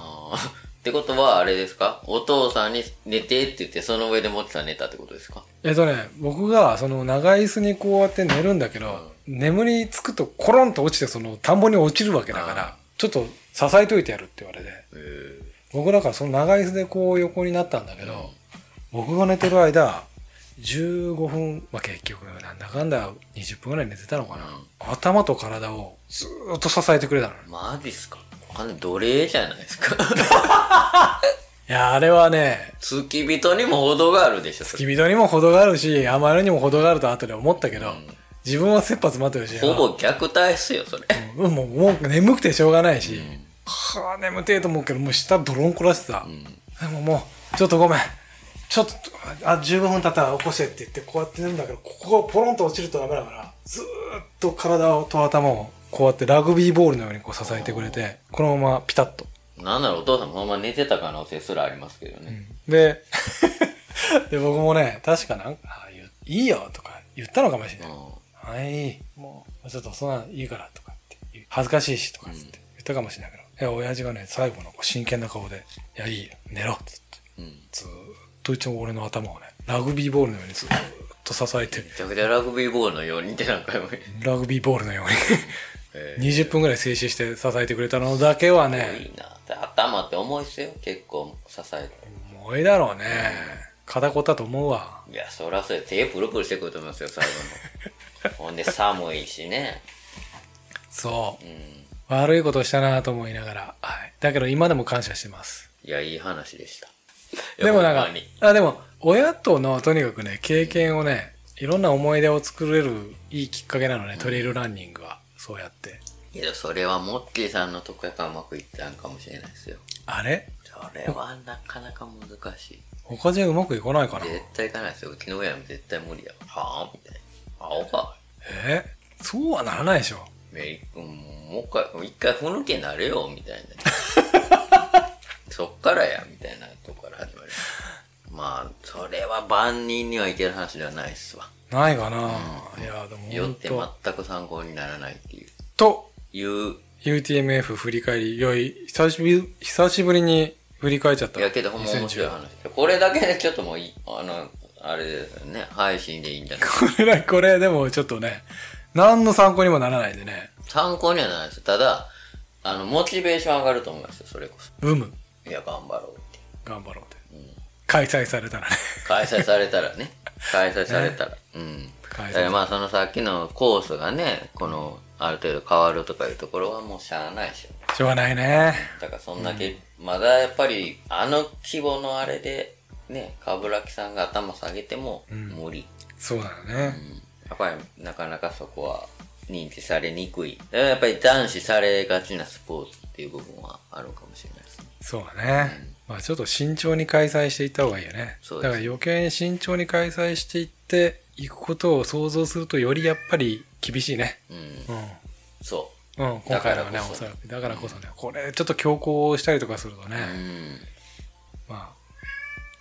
[0.84, 2.02] ってことは、あれですか？
[2.08, 5.46] お父さんに寝てって言って、その上でもちさん寝たってことですか？
[5.64, 14.68] えっとね、僕がその長い椅子にこうやって寝るんだけど、眠りつくとコロンと落ちてその田んぼに落ちるわけだから、ちょっと支えといてやるって言われて。
[14.94, 15.42] え。
[15.72, 18.32] 僕だからその長い椅子でこう横になったんだけど、
[18.92, 20.04] 僕が寝てる間、
[20.60, 24.44] 15分、まあ、結局なんだかんだ20分ぐらい寝てたのかな。
[24.80, 27.34] 頭と体をずーっと支えてくれたの。
[27.36, 27.40] よ。
[27.48, 28.20] マジっすか？
[28.56, 29.96] あれ奴隷じゃないですか。
[31.70, 37.94] いや、あれはね、付き人にも程があるでしょ、付き人にも程があるし、甘えるにも程があると後で思ったけど、
[38.46, 41.04] 自分は切羽詰まってるし、ほぼ虐待っすよ、それ。
[41.38, 43.22] うんもう、もう眠くてしょうがないし、
[43.66, 46.26] はあ、眠てえと思うけど、もう下ドロンこらしてた。
[46.82, 48.00] でももう、ちょっとごめん。
[48.68, 48.94] ちょっと、
[49.44, 53.88] あ、15分経ったら起こしてって言って、こうやって寝るんだけど、ここがポロンと落ちるとダメだから、ずーっ
[54.40, 59.28] と体と頭を、こうやってラグビーボールのようにこう支えてくれて、このままピタッと。
[59.62, 62.48] なんならお父さんもほんま寝てた可能性すらありますけどね。
[62.68, 63.04] で、
[64.32, 65.88] で、僕もね、確かなんか、
[66.26, 67.90] いいよとか言ったのかもしれない。
[68.34, 75.64] はい、もう、ちょっとそんなんいいからとかって恥ずかしいしとかっつって言ったかもしれないけど、いや、親父がね、最後のこう真剣な顔で、
[75.96, 77.46] いや、いいよ、寝ろっつって、うん。
[77.46, 77.92] めずーっ
[78.42, 80.80] といつも俺の頭をね、ラグビーボールのようにずーっ
[81.24, 83.88] と支えて、ちゃくちゃラグビーボールのようにって何回も。
[84.22, 85.12] ラグビーボールのように、
[85.94, 89.38] え20分ぐらい静止して支えてくれたのだけはーいね、いな。
[89.62, 91.90] 頭って重いっすよ、結構支えて。
[92.44, 93.06] 重いだろうね。
[93.86, 95.02] 肩こったと思うわ。
[95.12, 98.36] いや、そらそうや手プルプルしてくると思いますよ、最後の。
[98.46, 99.82] ほんで寒いしね。
[100.90, 101.48] そうう。
[101.48, 101.86] ん。
[102.08, 103.76] 悪いことしたなと思いながら。
[103.82, 104.14] はい。
[104.20, 105.70] だけど今でも感謝してます。
[105.84, 106.88] いや、いい話でした。
[107.58, 108.08] でもなんか
[108.42, 114.93] あ、でも、親とのとにかくね、経験をね、いろんな思い出を作れるいいきっかけなのね、トレイルランニングは。
[115.46, 116.00] そうやって。
[116.32, 119.78] けどそれはモッキーさんのとこやからうまくいったんかもしれないですよ。
[120.06, 120.48] あれ？
[120.64, 122.80] それはなかなか難しい。
[123.04, 125.12] 他じゃうまくいかないかな絶対いかないですよ。
[125.12, 126.48] うちの親も絶対無理やわ。
[126.48, 127.20] はぁみたいな。
[127.60, 128.16] 青か。
[128.66, 128.86] え？
[129.22, 130.26] そうはならないでしょ。
[130.54, 133.64] メリうんもう一回、一回ふぬけなれよ、みたい
[134.96, 135.10] な。
[135.52, 137.50] そっからや、みたいなとこから始まる。
[137.50, 137.83] ま
[138.38, 141.48] あ、それは万人にはいける話ではないっすわ。
[141.72, 142.18] ないかな、
[142.80, 145.48] いや、でもよって全く参考にならないっていう。
[145.78, 151.40] と、いう、UTMF 振り返り、良い、久しぶり、久しぶりに振り返っちゃった。
[151.40, 152.70] いやけどほんま面白い2010話。
[152.76, 154.50] これだけでちょっともういい、あの、
[154.82, 156.70] あれですよね、配信でいいんじゃない？
[156.70, 158.44] これ、これでもちょっとね、
[158.94, 160.50] 何の参考にもならないんでね。
[160.68, 161.62] 参考にはならないです。
[161.62, 162.08] ただ、
[162.64, 165.12] あの、モチベーション上がると思いますよ、それこうむ。
[165.44, 165.50] そ。
[165.50, 166.40] いや、頑張ろうって。
[166.66, 167.13] 頑張ろうで。
[167.94, 168.76] 開催されたらね。
[169.08, 170.12] 開催されたらね。
[170.52, 171.38] 開催されたら。
[171.56, 171.90] うん。
[172.52, 177.96] まあそのさっきのコースがね、この、ある程度変わるとかいうところはもうしゃあないでしょ。
[177.96, 178.74] しょうがないね。
[179.00, 182.76] だからそんだけ、まだやっぱり、あの規模のあれで、
[183.10, 185.88] ね、冠城さんが頭下げても無理。
[186.18, 186.96] そうだよね。
[186.98, 189.08] うんやっぱりなかなかそこは
[189.50, 190.58] 認知されにくい。
[190.72, 194.86] やっぱり男子されがちなスポーツっていう部分はあるかもしれないですね。
[195.02, 195.93] そうだね。
[196.08, 198.38] まあちょっと慎重に開催していった方がいいよね。
[198.50, 204.40] だから余計に慎重に開催していっていくことを想像するとよりやっぱり厳しいね。
[204.50, 204.58] うん。
[204.58, 205.08] うん。
[205.62, 207.48] そうん、今回のはね、だからこそおそらく。
[207.48, 210.20] だからこそね、これちょっと強行したりとかするとね、う。
[210.20, 210.80] うん。
[211.70, 211.94] まあ、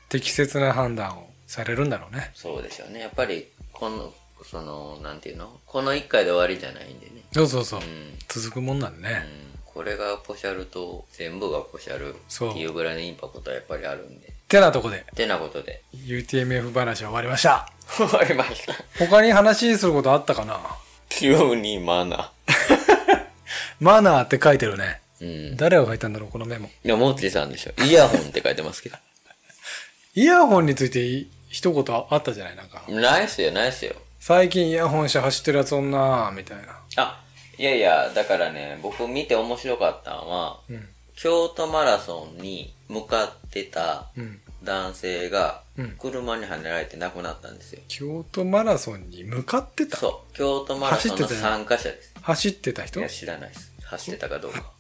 [0.08, 2.32] 適切な判断をされるんだろうね。
[2.34, 3.00] そうでしょうね。
[3.00, 4.12] やっぱり、この、
[4.44, 5.60] その、なんていうの？
[5.64, 7.22] この一回で終わりじゃないんでね。
[7.32, 7.80] そうそうそう。
[7.80, 8.18] うん。
[8.28, 9.24] 続くもんなんでね。
[9.46, 14.32] うんこれがポシャルと全部がポシャルそうっていうぐらいのインパクトはやっぱりあるんで。
[14.48, 17.72] てなとこで、てなことで、UTMF 話は終わりました。
[17.88, 18.74] 終わりました。
[18.98, 20.60] 他に話することあったかな？
[21.08, 22.32] 急にマナ
[23.80, 25.00] マナーって書いてるね。
[25.20, 25.50] ー。
[25.50, 25.56] うん。
[25.56, 26.68] 誰が書いたんだろう、このメモ。
[26.84, 27.72] いや、モッチーさんでしょ。
[27.82, 28.96] イヤホンって書いてますけど。
[30.14, 32.82] イヤホンについてい一言あったじゃないなんか。
[32.88, 33.94] ないっすよ、ないっすよ。
[34.20, 36.78] 最近イヤホンして走ってるやつおんなみたいな。
[36.96, 37.21] あ、
[37.62, 40.88] いやいや、だからね、僕見て面白かったのは、うん。
[41.14, 44.40] 京都マラソンに向かってたうん。
[44.64, 47.80] 男性がうん、車にはねられて亡くなったんですよ。
[47.88, 49.96] 京都マラソンに向かってた？
[49.96, 52.14] そう、京都マラソンの参加者です。
[52.20, 53.00] 走ってた人？
[53.00, 53.72] いや、知らないです。
[53.84, 54.70] 走ってたかどうか。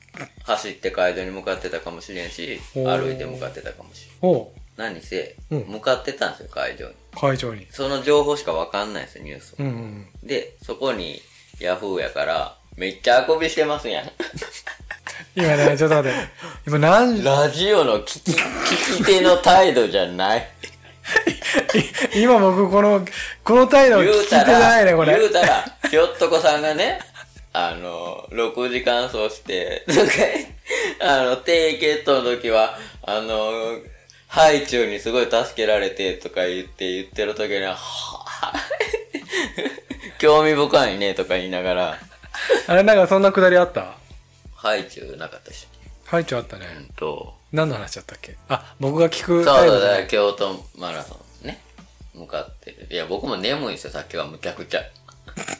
[0.44, 4.46] 走って街道に向かってたかもしれんし、歩いて向かってたかもしれん。
[4.76, 6.94] 何せ、うん向かってたんですよ、会場に。
[7.18, 7.66] 会長に。
[7.70, 10.06] その情報しかわかんないですよ、ニュースうんうん。
[10.22, 11.22] で、そこに、
[11.58, 14.10] ヤフーやから、めっちゃあくびしてますやん。
[15.34, 16.18] 今ね、ちょっと待って。
[16.66, 20.48] 今何、ラジオの聞き、聞き手の態度じゃない。
[22.14, 23.04] 今僕この、
[23.44, 25.18] この態度聞言いうてたら、ないね、これ。
[25.18, 27.00] 言うたら、ひょっとこさんがね、
[27.52, 30.12] あの、6時間走して、なんか、
[31.00, 33.78] あの、低血糖の時は、あの、
[34.28, 38.58] ハイチュウにすごい助けられてとか言って言ってる時には、はぁ
[40.18, 41.98] 興味深いねとか言いながら、
[42.66, 43.96] あれなんかそんなくだりあった？
[44.54, 45.66] ハイチュウなかったし。
[46.04, 46.66] ハイチュウあったね。
[46.76, 48.36] うんと、何の話だったっけ？
[48.48, 50.06] あ、僕が聞くそうそうだ。
[50.06, 51.60] 京都マラソンね。
[52.14, 52.86] 向かってる。
[52.90, 54.82] いや、僕も眠いんですよ、さっきはむちゃくちゃ。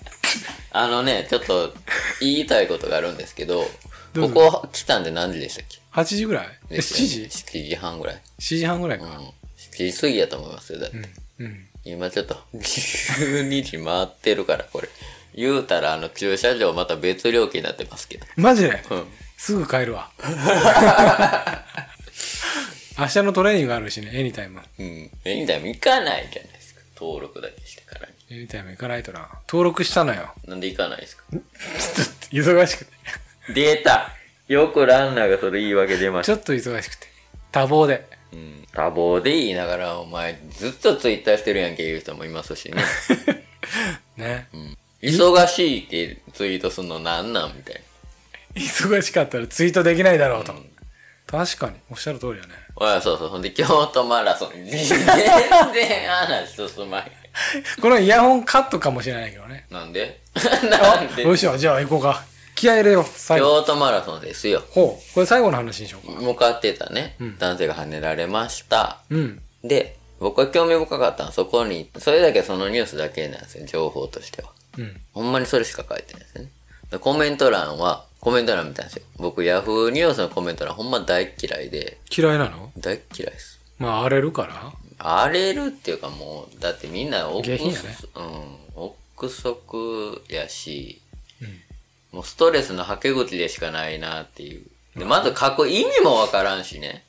[0.72, 1.74] あのね、ちょっと
[2.20, 3.66] 言いたいことがあるんですけど、
[4.14, 6.58] どうぞここ来たんで何時でしたっけ？8時ぐらい？
[6.70, 7.76] え、です7時よね ?7 時？
[7.76, 8.22] 半ぐらい。
[8.40, 9.04] ?7 時半ぐらいか。
[9.06, 9.10] うん。
[9.12, 10.96] 7時過ぎやと思いますよ、だって。
[10.96, 11.06] うん。
[11.40, 11.68] うん。
[11.84, 14.88] 今ちょっと、 12時回ってるから、これ。
[15.34, 18.26] 言うたら、あの、駐車場また別料金になってますけど。
[18.36, 18.82] マジで？
[18.90, 19.04] うん。
[19.36, 20.10] すぐ帰るわ。
[22.98, 24.60] 明日のトレーニングがあるしね、エニタイム。
[24.78, 25.10] うん。
[25.24, 26.80] エニタイム行かないじゃないですか。
[26.94, 28.36] 登録だけしてからに。
[28.38, 29.28] エニタイム行かないとな。
[29.48, 30.34] 登録したのよ。
[30.46, 31.24] なんで行かないですか？
[32.30, 32.92] 忙しくて。
[33.54, 34.10] 出た
[34.48, 36.34] よくランナーがそれ言い訳出ました。
[36.36, 37.06] ちょっと忙しくて。
[37.50, 38.06] 多忙で。
[38.32, 38.66] うん。
[38.72, 42.82] 多忙で言いながら、お前、ずっとツイッターしてるやんけ言う人もいますしね。
[44.16, 44.48] ね。
[44.52, 44.78] うん。
[45.02, 47.74] 忙しいってツイートすんのなんなんみたい
[48.54, 48.62] な。
[48.62, 50.54] 忙しかったらツイートできないだろうと。
[51.26, 51.76] 確かに。
[51.90, 52.50] おっしゃる通りよね。
[52.76, 53.28] おい、そうそう。
[53.28, 54.50] ほんで、京都マラソン。
[54.66, 57.04] 全然話進まへん。
[57.80, 59.66] このイヤホンカットかもしれないけどね。
[59.70, 60.20] なんで？
[60.34, 61.22] あ なんで？
[61.22, 62.22] よしよ、じゃあ行こうか。
[62.54, 63.60] 気合入れよう、最後。
[63.60, 64.62] 京都マラソンですよ。
[64.70, 65.14] ほう。
[65.14, 66.20] これ最後の話にしようか。
[66.20, 68.98] 向かってたね、うん男性が跳ねられました。
[69.10, 69.42] うん。
[69.64, 74.50] で、僕は興味深かったのはそこに、それだけそのニュースだけなんですよ、情報としては。
[74.78, 75.00] うん。
[75.12, 76.50] ほんまにそれしか書いてないですよね。
[76.90, 79.02] でコメント欄は、コメント欄見たんですよ。
[79.16, 82.70] 僕、ヤフーニュースのコメント欄ほんま大っ嫌いで、嫌いなの？
[82.78, 83.58] 大っ嫌いです。
[83.78, 84.72] まあ荒れるから？
[84.98, 91.00] 荒れるっていうかもう、だってみんな憶下品やねうん、憶測やし、
[92.12, 94.62] もうストレスのはけ口でしかないなっていう。
[94.96, 97.04] で、まず書く意味もわからんしね。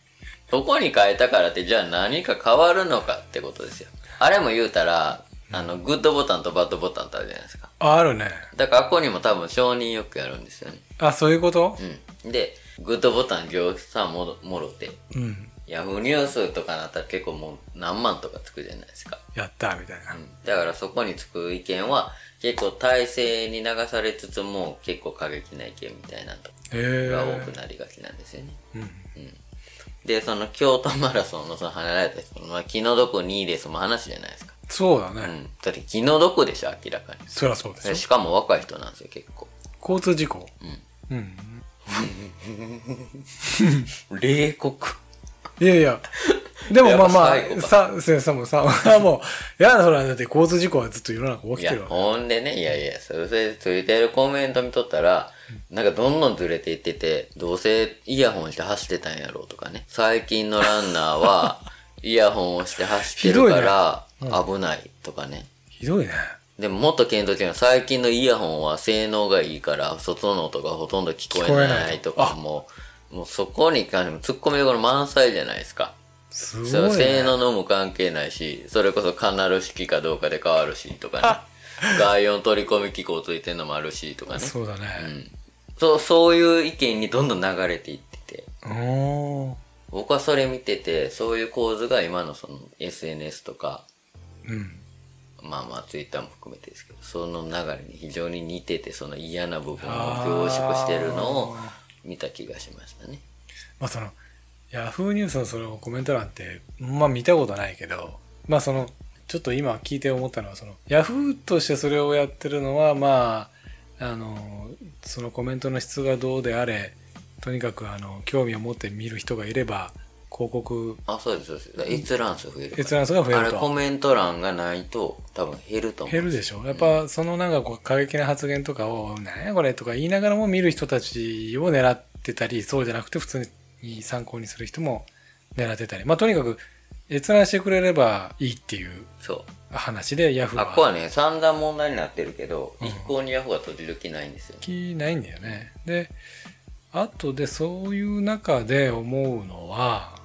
[0.50, 3.88] そこに変えたからって、じゃあ何か変わるのかってことですよ。
[4.18, 7.70] あれも言うたら、あの、グッドボタンとバッドボタンってあるじゃないですか。
[7.78, 8.30] ああるね。
[8.56, 10.78] だから、ここにも多分承認欲求あるんですよね。
[10.98, 11.76] あ、そういうこと？
[12.24, 12.32] うん。
[12.32, 15.50] で、グッドボタン業者さんもろもろて、うん。
[15.66, 19.18] ヤフーニュースとかなったら結構もう何万とかつくじゃないですか。
[19.34, 20.14] やったみたいな。
[20.14, 20.26] うん。
[20.44, 26.38] だからそこにつく意見は結構体制に流されつつも結構過激な意見みたいなの
[26.72, 27.08] へえ。
[27.10, 28.52] が多くなりがちなんですよね。
[28.76, 28.90] うん。
[30.06, 34.54] で、その京都マラソンのその離れた人の、まあ、気の毒2位ですも話じゃないですか。
[34.68, 35.22] そうだね。
[35.22, 35.50] うん。
[35.62, 37.20] だって気の毒でしょ、明らかに。
[37.28, 37.94] そりゃそうでしょ。
[37.94, 39.48] しかも若い人なんですよ、結構。
[39.80, 40.46] 交通事故。
[41.10, 41.36] うん。
[44.20, 44.96] 冷酷。
[45.60, 46.00] いやいや。
[46.70, 48.62] でもまあまあ、さ、せさもさ、
[49.00, 49.22] も
[49.58, 51.88] う、いや、それはだって交通事故はずっと世の中起きてる、わ。
[51.88, 55.32] ほんでね、いやいや、それでついてるコメント見とったら、
[55.70, 59.84] なんかどんどんずれていってて、どうせイヤホンして走ってたんやろうとかね。
[59.88, 61.60] 最近のランナーは、
[62.02, 65.46] イヤホンをして走ってるから、危ないとかね。
[65.68, 66.12] ひどいね。
[66.58, 72.66] でももっと検討的な最近のイヤホンは性能がいいから、外の音がほとんど聞こえないとかも、
[73.12, 75.94] もうそこに関しても突っ込みどころ満載じゃないですか。
[76.30, 76.94] すごい、ね。
[76.94, 81.98] 性能のも関係ないし、それこそカナル式かどうかで変わるし、とかね。
[81.98, 84.40] 外音取り込み機構ついてんのもあるし、とかね。
[84.40, 85.28] そうだね。
[85.78, 88.44] そう、そういう意見にどんどん流れていってて。
[89.90, 93.87] 僕はそれ見てて、そういう構図が今のその SNS とか、うん。
[95.42, 101.56] まあまあツイッターも含めてですけど、その流れに非常に似てて、その嫌な部分を凝縮してるのを
[102.04, 103.20] 見た気がしましたね。
[103.80, 104.10] まあその、
[104.70, 108.18] ヤフーニュースのそのコメント欄って、まあ見たことないけど、
[108.48, 108.88] まあその、
[109.28, 113.50] ちょっと今聞いて思ったのは、その、ヤフーとしてそれをやってるのは、ま
[114.00, 114.70] あ、あの、
[115.02, 116.94] そのコメントの質がどうであれ、
[117.42, 119.92] とにかくあの、興味を持って見る人がいれば、
[120.30, 121.72] 広告、あ、そうです、そうです。
[121.76, 122.74] だから閲覧数増える。
[122.78, 126.12] 閲覧数が増えあれコメント欄がないと多分減ると思う。
[126.12, 133.50] 減るでしょやっぱそのなんかこう過激な発言とかを「何やこれ」とか言いながらも見る人たちを狙ってたりそうじゃなくて普通
[133.82, 135.06] に参考にする人も
[135.56, 136.58] 狙ってたりまあとにかく
[137.10, 139.42] 閲覧してくれればいいっていうそう。
[139.70, 144.56] 話でヤフーあっこははね、散々問題になってるけど、一向にヤフーは閉じる気ないんですよ。
[144.60, 146.10] 気ないんだよねで
[146.90, 150.17] あとでそういう中で思うのは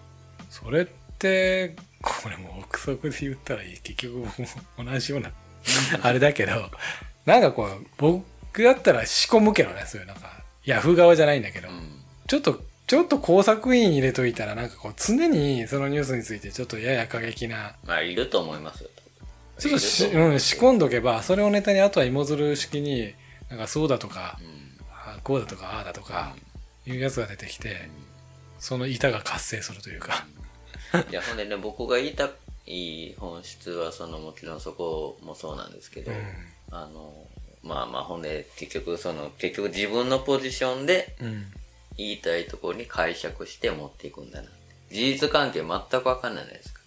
[0.64, 0.86] それっ
[1.20, 4.48] てこれも憶測で言ったら結局僕も
[4.92, 5.32] 同じような
[6.02, 6.70] あれだけど
[7.26, 12.02] なんかこう僕だったら仕込むけどねそういうなんかヤフー側じゃないんだけど、うん。
[12.28, 18.84] ちょっとちょっと工作員入れといたらなんかこう常にそのニュースについてちょっとやや過激なまあ、いると思います。
[18.84, 18.90] よ。
[19.58, 23.14] ちょっとし、うん、仕込んどけばそれをネタにあとは芋づる式に
[23.50, 24.40] なんかそうだとか、
[24.90, 26.36] あこうだとかああだとか
[26.86, 27.90] いうやつが出てきて
[28.60, 30.26] その板が活性するというか
[31.10, 32.30] いや、ほんでね、僕が言いた
[32.66, 36.12] い本質は、その、もちろんそこもそうなんですけど、
[36.72, 37.28] あの、
[37.64, 41.52] まあまあ、ほんで、結局、その、結局自分のポジションでうん
[41.98, 44.50] 言いたいところに解釈して持っていくんだな。
[44.90, 46.82] 事実関係全くわかんないじゃないですか。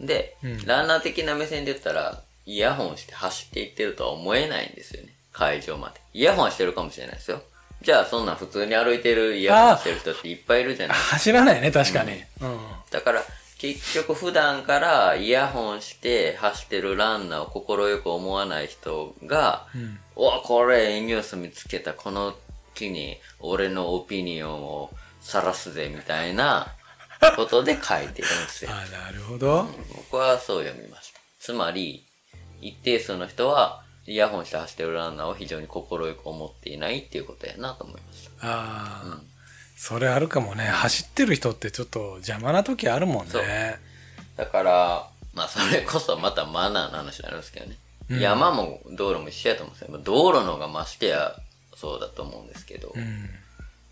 [0.00, 5.14] で、うんランナー的な目線で言ったら、イヤホンして走っていってるとは思えないんですよね。
[5.32, 6.00] 会場まで。
[6.12, 7.42] イヤホンはしてるかもしれないですよ。
[7.82, 12.58] じゃあ、そんな普通に歩いてるイヤホンしてる人っていっぱいいるじゃないですか走らないね確かに、うん
[12.90, 13.24] だから、
[13.60, 22.34] 結局普段からイヤホンして走ってるランナーを快く思わない人が、んうわ、これ、ニュース見つけた、この
[22.74, 24.90] 機に俺のオピニオンを
[25.20, 26.74] 晒すぜ、みたいな
[27.36, 28.70] ことで書いてるんですよ。
[28.72, 31.20] あなるほど、僕はそう読みました。
[31.38, 32.06] つまり、
[32.62, 38.30] 一定数の人は、イヤホンして走ってるランナーを非常に快く思っていないっていうことやなと思いました。
[38.40, 39.20] ああ、
[39.80, 43.80] それあるかもね走ってる人ってちょっと邪魔な時あるもんそうね
[44.36, 47.76] だから、まあそれこそまたマナーの話になるんですけどね。
[48.08, 49.88] 山も道路も一緒やと思うんですよ。
[49.92, 51.34] まあ道路の方がましてや
[51.76, 53.28] そうだと思うんですけど、うん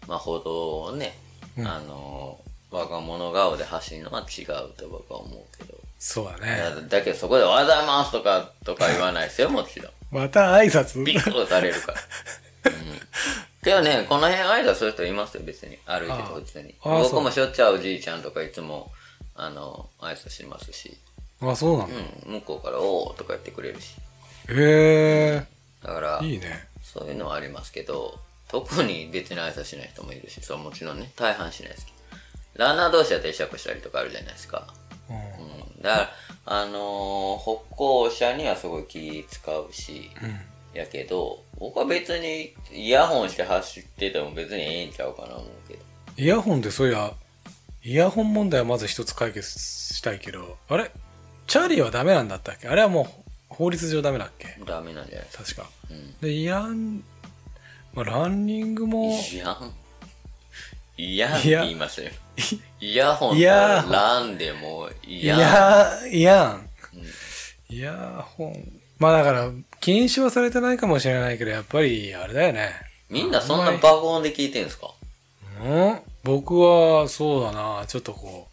[0.06, 1.18] まあ歩道をね、
[1.58, 2.38] あの、
[2.70, 5.74] 若者顔で走るのは違うと僕は思うけど。
[5.98, 9.92] そうだねだけどそこでおはようございますとか、とか言わないですよ、もちろん。
[10.10, 11.04] また挨拶？
[11.04, 12.00] ビッとされるから。
[12.70, 13.00] うん。
[13.64, 15.78] けどね、この辺挨拶する人いますよ、別に。
[15.86, 16.74] 歩いてて普通に。
[16.82, 18.90] ああ僕もしょっちゅうおじいちゃんとかいつも、
[19.34, 20.96] あの、挨拶しますし。
[21.40, 21.90] あそうなの、
[22.26, 23.94] うん、向こうから、おーとか言ってくれるし。
[24.48, 25.44] へ
[25.82, 31.92] だからえ、いいねそういうのはありますけど、特に別に挨拶しない人もいるし、そうもちろんね、大半しないですけ
[32.58, 32.64] ど。
[32.64, 34.66] ランナー同士は定着したりとかあるじゃないですか。
[35.08, 35.18] うんう
[35.80, 35.82] ん。
[35.82, 36.10] だから、
[36.46, 40.10] あのー歩行者にはすごい気使うし、
[40.74, 45.80] やけど、僕は別にイヤホンして走ってても別にええんちゃうかな思うけど。
[46.16, 47.12] イヤホンでそういや
[47.84, 49.58] イヤホン問題はまず一つ解決
[49.94, 50.90] したいけどあれ？
[51.46, 52.68] チャーリーはダメなんだったっけ？
[52.68, 53.06] あれはもう
[53.48, 54.56] 法律上ダメだっけ？
[54.66, 55.28] ダメなんじゃない？
[55.32, 56.16] 確かうん。
[56.20, 57.02] でイヤン、
[57.94, 59.72] まあ、ランニングもイヤン
[60.96, 62.10] イヤンっていや言いますよ。
[62.80, 65.40] イヤホンとランでもイイヤン。
[65.40, 69.50] ヤイヤンうんイヤホンまあだから
[69.80, 72.70] 禁止はされてないかもしれないけどやっぱりあれだよね。
[73.08, 74.92] みんなそんな爆音で聞いてんすか？
[75.62, 76.00] うん？
[76.24, 77.84] 僕はそうだな。
[77.86, 78.48] ちょっとこ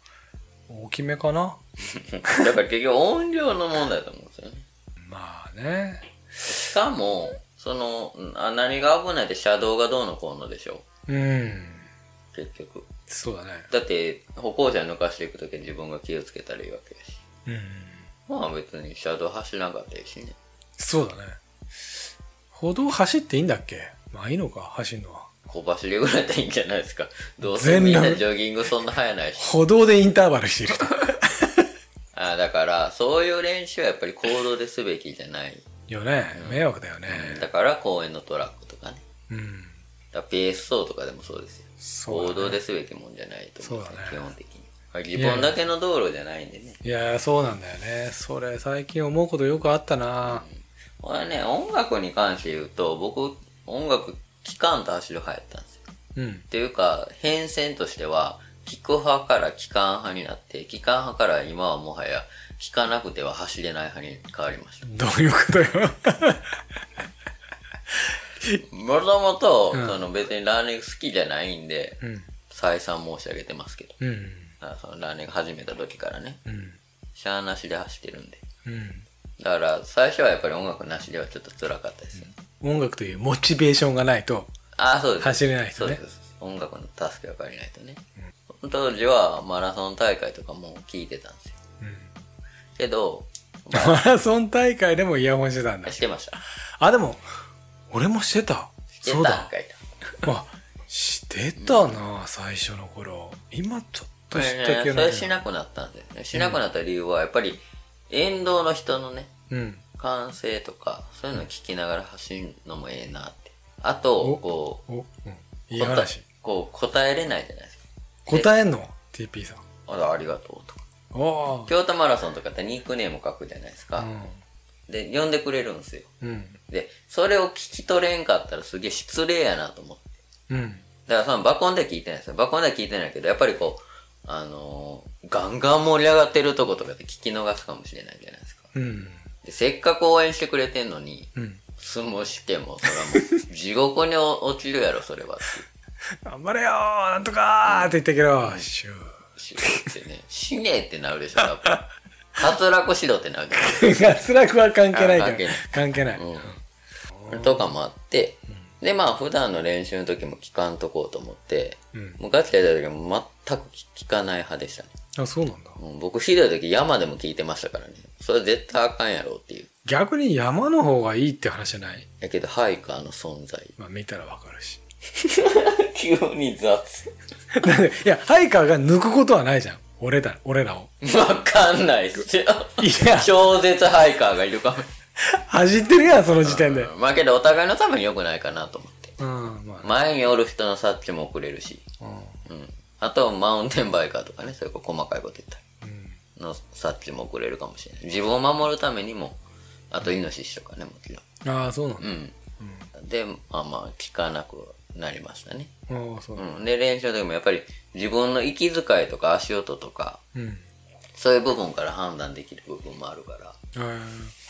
[0.70, 1.56] う大きめかな？
[2.44, 4.56] だから結局音量の問題だと思うんですよね。
[5.08, 6.00] まあね。
[6.30, 11.12] しかも、その、あ何が危ないって車道がどうのこうのでしょう。
[11.16, 11.66] ん。
[12.34, 12.84] 結局。
[13.06, 13.50] そうだね。
[13.70, 17.18] だって、歩行者抜かしていくときは自分が気をつけたらいいわけやし。
[17.46, 17.60] うん
[18.40, 20.32] まあ別に車道走らなかったしね。
[20.76, 21.22] そうだね。
[22.50, 23.88] 歩道走っていいんだっけ？
[24.12, 25.26] まあいいのか走るのは。
[25.48, 27.08] 小走りぐらいだったらいいんじゃないですか。
[27.38, 29.38] どうせみんなジョギングそんな速ないし。
[29.52, 30.84] 歩道でインターバルしてる人。
[32.18, 35.62] あだから、そういう練習はやっぱり行動ですべきじゃない。
[35.88, 36.24] よね。
[36.50, 37.36] 迷惑だよね。
[37.40, 39.00] だから公園のトラックとかね。
[39.30, 39.60] うん。
[39.62, 39.68] だか
[40.14, 41.64] らペース走とかでもそうですよ。
[41.78, 42.34] そうだね。
[42.34, 43.88] 行動ですべきもんじゃないと思うね。
[44.10, 44.66] 基本的に。
[45.04, 46.74] 自分だけの道路じゃないんでね。
[46.82, 48.10] いやそうなんだよね。
[48.14, 50.42] それ最近思うことよくあったな
[51.00, 53.36] これね、音楽に関して言うと、僕、
[53.66, 55.82] 音楽聴かんと走る派やったんですよ。
[56.16, 62.24] うんっていうか、変遷としては、聴く派から聴かん派になって、聴かん派から今はもはや、
[62.58, 64.86] 聴かなくては走れない派に変わりました。
[64.86, 65.66] どういうことよ
[68.72, 73.94] もともと、うんその別にランニング好きじゃないんで、うん再三申し上げてますけど。
[74.00, 74.32] うん
[74.80, 76.72] そのランニング始めた時からね、うん
[77.14, 78.38] シャーなしで走ってるんで。
[78.66, 79.05] うん
[79.42, 82.26] だから、最初はやっぱり音楽なしではちょっと辛かったですよ。
[82.62, 85.24] 音楽というモチベーションがないとああ、そうです。
[85.24, 86.34] 走れない人ねそうです。
[86.40, 87.94] 音楽の助けが借りないとね。
[88.70, 91.52] 当時はマラソン大会とかも聞いてたんですよ。
[92.78, 93.24] けど、
[93.70, 96.38] まマラソン大会でもイヤホンしてたんだあ、してました。
[96.78, 97.16] あでも
[97.90, 99.64] 俺もしてたしてそうだたんかい
[100.22, 100.32] と。
[100.32, 100.44] あ
[100.86, 106.24] してたな最初の頃今ちょっと知ったね、そけどれしなくなったんですよね。
[106.24, 107.58] しなくなった理由は、やっぱり、
[108.10, 113.50] 沿道の人のね、うん歓声とか、そういうのを聞きながら走るのもええなって。
[113.82, 117.84] あと、おこう、お、うん、いい話こう、答えれないじゃないですか。
[118.26, 119.56] 答えんの？TP さん
[119.88, 120.86] あら、ありがとうとか。
[121.66, 124.04] 京都マラソンとかってニックネーム書くじゃないですか。
[124.88, 126.02] で、呼んでくれるんですよ。
[126.22, 130.04] うんうんで、それを聞き取れんかったらすげえ失礼やなと思って。
[130.50, 130.76] うん
[131.06, 132.34] だからその爆音では聞いてないですよ。
[132.34, 133.82] 爆音では聞いてないけど、やっぱりこう、
[134.26, 138.68] あのーガンガン盛り上がってるとことかって聞き逃すかもしれないじゃないですか。
[138.76, 139.04] うん。
[139.44, 141.56] でせっかく応援してくれてんのに、うん。
[141.78, 143.10] 相撲しても、それはも
[143.50, 145.44] う、地獄に落ちるやろ、それはって
[146.24, 149.16] 頑張れよーなんとかーって言ったけどシュー。
[149.38, 151.78] しってね、死ねえってなるでしょ、多分。
[152.60, 153.48] 滑落しろってなる。
[153.94, 156.18] じゃない脱落は関係ないけどあ関係ない。
[156.18, 156.38] 関係ない。
[157.32, 157.42] うん。
[157.42, 158.36] とかもあって、
[158.80, 162.14] で、まあ、普段の練習の時も聞かんとこうと思って、うん。
[162.18, 163.22] もうガチでやった時も全
[163.56, 164.88] く聞かない派でしたね。
[165.18, 167.94] あそうなんだうん僕、ひどい時山でも聞いてましたからね。
[168.20, 169.66] それ絶対あかんやろっていう。
[169.86, 172.06] 逆に山の方がいいって話じゃない？
[172.20, 173.64] やけど、ハイカーの存在。
[173.78, 174.80] まあ見たらわかるし
[175.94, 177.10] 急に雑。
[178.04, 182.42] いやハイカーが抜くことはないじゃん俺だ俺らをわかんないっすよ。
[182.82, 184.76] いや超絶ハイカーがいるかも。
[185.46, 189.12] 走ってるやんその時点でうんまあけど、お互いのために良くないかなと思って。
[189.20, 191.80] うんまあ前におる人の察知も遅れるし。
[192.00, 192.04] う
[192.52, 192.68] んうん。
[193.00, 195.90] あと、マウンテンバイカーとかね、そういう細かいこと言ったり。
[195.90, 196.06] うん
[196.38, 198.04] の察知も遅れるかもしれない。
[198.06, 199.36] 自分を守るためにも、
[199.90, 201.56] あとイノシシとかね、もちろん。
[201.56, 202.08] ああそうなんだ
[203.00, 203.08] うん。
[203.08, 205.66] で、まあまあ、聞かなくなりましたね。
[205.90, 206.64] ああそううん。
[206.64, 207.62] で、練習の時もやっぱり
[207.94, 210.58] 自分の息遣いとか足音とか、うん
[211.18, 214.00] そういう部分から判断できる部分もあるから、あ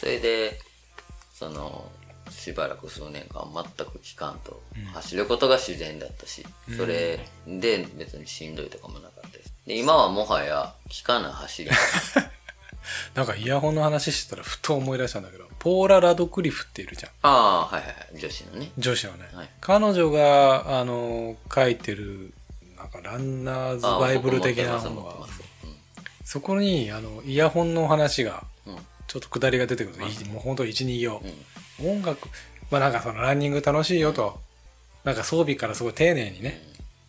[0.01, 0.59] それで、
[1.33, 1.89] その、
[2.47, 4.63] しばらく数年間全く聞かんと、
[4.95, 7.19] 走ることが自然だったし、それ
[7.49, 9.53] で別にしんどいとかもなかったです。
[9.67, 11.71] で、今はもはや聞かない走り。
[11.71, 11.75] ー
[13.17, 17.13] なんかイヤホンの話してたらふと思い出したんだけどポーラ・ラドクリフっているじゃん。
[17.23, 18.71] ああ、はいはいはい、女子のね。
[18.79, 19.51] 女子のね、はい。
[19.61, 22.33] 彼女があの書いてる
[22.77, 25.03] なんかランナーズバイブル的な僕本が。
[25.03, 25.33] 持ってます
[25.65, 25.81] 持って
[26.25, 28.77] そこにあのイヤホンの話がうん。
[29.07, 29.09] うん。
[29.09, 29.99] ちょっと下りが出てくる
[30.31, 31.23] もうほんと12行、
[31.83, 32.29] 音楽
[32.71, 34.41] まあなんかそのランニング楽しいよと、
[35.05, 36.61] なんか装備からすごい丁寧にね、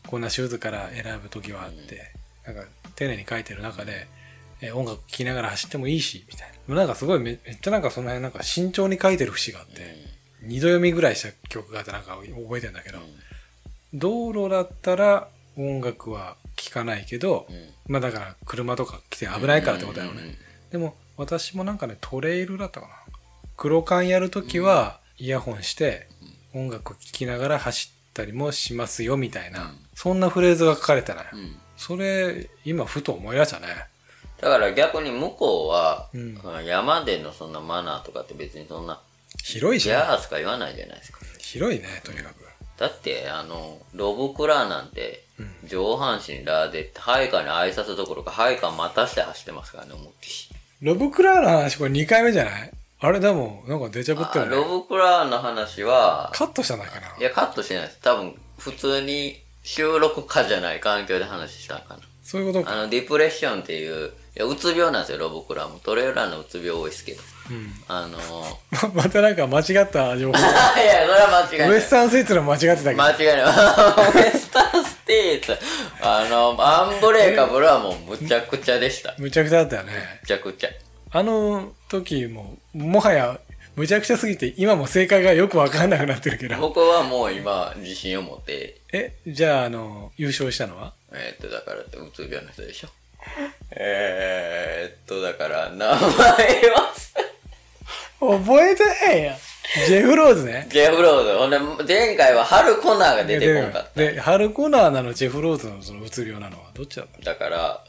[0.06, 2.12] こんなシューズから選ぶ時はあって、
[2.46, 2.64] なんか
[2.96, 4.08] 丁寧に書いてる中で
[4.62, 6.76] えー音楽聴きながら走ってもいいし、みたいな。
[6.76, 9.96] なんかすごいめめっちゃなんかその辺なんか慎重に書いてる節があって、
[10.42, 13.00] 二度読みぐらいした曲があってなんか覚えてんだけど、
[13.94, 17.70] 道路だったら音楽は聴かないけど、うん。
[17.88, 20.36] まあだから車とか来て危ないからってことだよね。
[20.72, 22.94] でも私もなんかねトレイルだったかな。
[23.58, 26.08] 黒缶やるときはイヤホンして
[26.54, 29.78] 音楽聴きながら走ったりもしますよみたいな、うん。
[29.96, 31.56] そんなフレーズが書かれてない、うん。
[31.76, 33.68] それ今ふと思い出したね。
[34.40, 36.40] だから逆に向こうは、うん。
[36.66, 39.02] 山でのそんなマナーとかって別にそんな、
[39.44, 41.20] 広いしねギャーしか言わないじゃないですか。
[41.40, 42.46] 広いねとにかく。
[42.78, 45.24] だって、あの、ロブクラーなんて、
[45.68, 50.47] 上半身ラーで、ハイカーに挨拶どころか、ハイカー待たして走ってますからね、思いっきり。
[50.82, 52.72] ロブクラーの話これ2回目じゃない？
[53.00, 57.08] あれでもなんかデジャブってあるねロブクラーの話は、カットしたんだっけな？
[57.20, 58.00] いや、カットしてないです。
[58.02, 62.00] 多分、普通に収録かじゃない環境で話したんかな。
[62.24, 65.80] そういうことかあの、ディプレッションっていう、いや、うつ病なんですよ、ロブクラーも。
[65.80, 67.22] トレーラーのうつ病多いですけど。
[67.50, 71.70] うんあのー、ま またなんか間違った情報 いや、それは間違いない。
[71.70, 73.36] ウエスタンスイーツの間違ってたけど間違いない。
[73.38, 75.58] ウエスタンステーツ。
[76.02, 79.14] あの、アンブレーカブルはもうむちゃくちゃでした。
[79.18, 80.70] むむちゃくちゃだったよねちゃくちゃ。
[81.12, 83.40] あの時ももはや
[83.78, 90.94] むちゃくちゃすぎて今も正解がよくわかんなくなってるけど僕はもう今、自信を持って、えじゃああの優勝したのは？
[91.14, 92.90] えーっと、だからって、うつ病の人でしょ。
[93.72, 96.94] えーっと、だから、名前は、
[98.20, 99.38] 覚えてへんやん
[99.88, 101.38] ジェフローズねジェフローズ。
[101.38, 104.00] ほんで、前回はハルコナーが出てこんかった。
[104.00, 107.84] でハルコナーなのジェフローズのそのうつ病なのはどっちだっだから、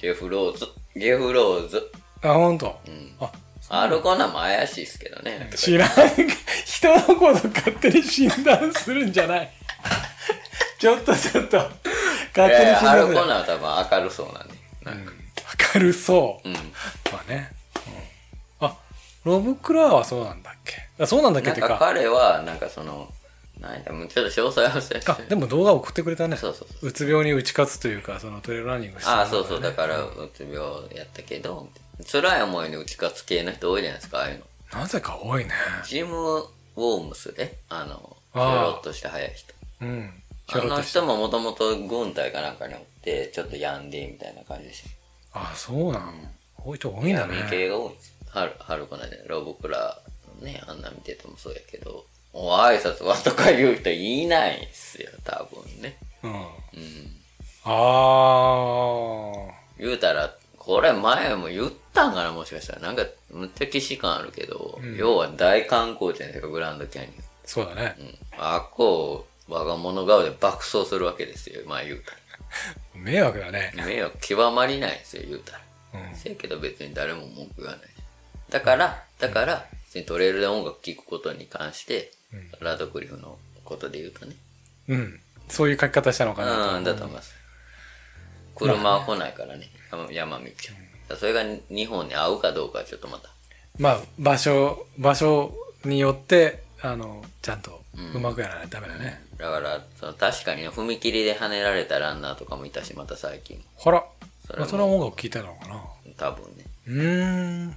[0.00, 0.66] ジェフローズ。
[0.96, 1.92] ジェフローズ。
[2.20, 2.80] たあ本当。
[2.86, 3.12] うん。
[3.20, 3.30] あ
[3.68, 5.48] ハルコナーも怪しいっすけどね。
[5.54, 5.88] 知らん
[6.64, 9.50] 人のこと勝手に診断するんじゃない
[10.80, 11.60] ちょっとちょっとい
[12.34, 14.54] 勝手にやいやハル診断するコナーは多分明るそうなんで。
[14.84, 15.12] なんか。
[15.74, 16.54] 明るそううん。
[16.54, 16.60] ま
[17.28, 17.52] あね、
[19.24, 20.76] ロブクラーはそうなんだっけ？
[21.02, 23.12] あそうなんだっけっていうか彼は、なんかその、
[23.60, 26.88] なんや、もうちょっと詳細は忘れてあでも動画送ってくれたねそうそうそう。
[26.88, 29.60] うつ病に打ち勝つというかそのトレイルランニングしてああ、そうそう。
[29.60, 30.56] だから、うつ病
[30.94, 31.68] やったけど、
[32.10, 34.80] 辛い思いに打ち勝つ系の人多いじゃないですか、ああいうの。
[34.80, 35.50] なぜか多いね
[35.84, 39.52] ジム・ウォームスで、あの、ひょろっとして速い人。
[39.82, 40.12] うん
[40.46, 44.82] ひあの人ももともと軍隊かなんかにおって、ちょっと病んで、みたいな感じでし
[45.32, 45.40] た。
[45.40, 46.14] あそうなん、
[46.56, 48.14] 多い人多いんだ闇ね系が多いんですよ。
[48.32, 50.00] はる、はるこないで、ロブクラ
[50.40, 55.96] のね、あんな見ててもそうやけど、お挨拶はとか言う人いないんすよ、多分ね。
[56.22, 56.40] うんうん。
[57.64, 62.80] あ言うたら、これ前も言ったんかな、もしかしたら。
[62.80, 67.10] なんか、むっちゃ既視感あるけど、要は大観光地なんですよ、グランドキャニー
[67.44, 68.06] そうだねオン。
[68.06, 68.18] うん。
[68.38, 72.12] あっこを我が物顔で爆走するわけですよ、まあ言うた
[72.94, 73.84] 迷惑だねら。
[73.86, 75.60] 迷惑極まりないんですよ、言うたら。
[75.94, 77.89] うんせやけど別に誰も文句言わない。
[78.50, 79.66] だから、だから、
[80.06, 82.12] トレイルで音楽聴くことに関して、
[82.60, 84.36] ラドクリフのことで言うとね。
[84.88, 85.20] うん。
[85.48, 86.80] そういう書き方したのかなう。
[86.80, 87.34] ん、だと思います。
[88.54, 90.44] 車は来ないからね、山山道
[91.16, 93.30] それが日本に合うかどうかはちょっとまた。
[93.78, 97.82] まあ場所場所によってあのちゃんと
[98.14, 103.62] うまくやらないとダメだね、だから、その確かにね踏切で跳ねられたランナーとかもいたし、また最近。
[103.76, 104.04] ほら。
[104.46, 105.82] それもまあ、その音楽聞いたのかな。
[106.16, 106.64] 多分ね。
[106.86, 107.76] うーん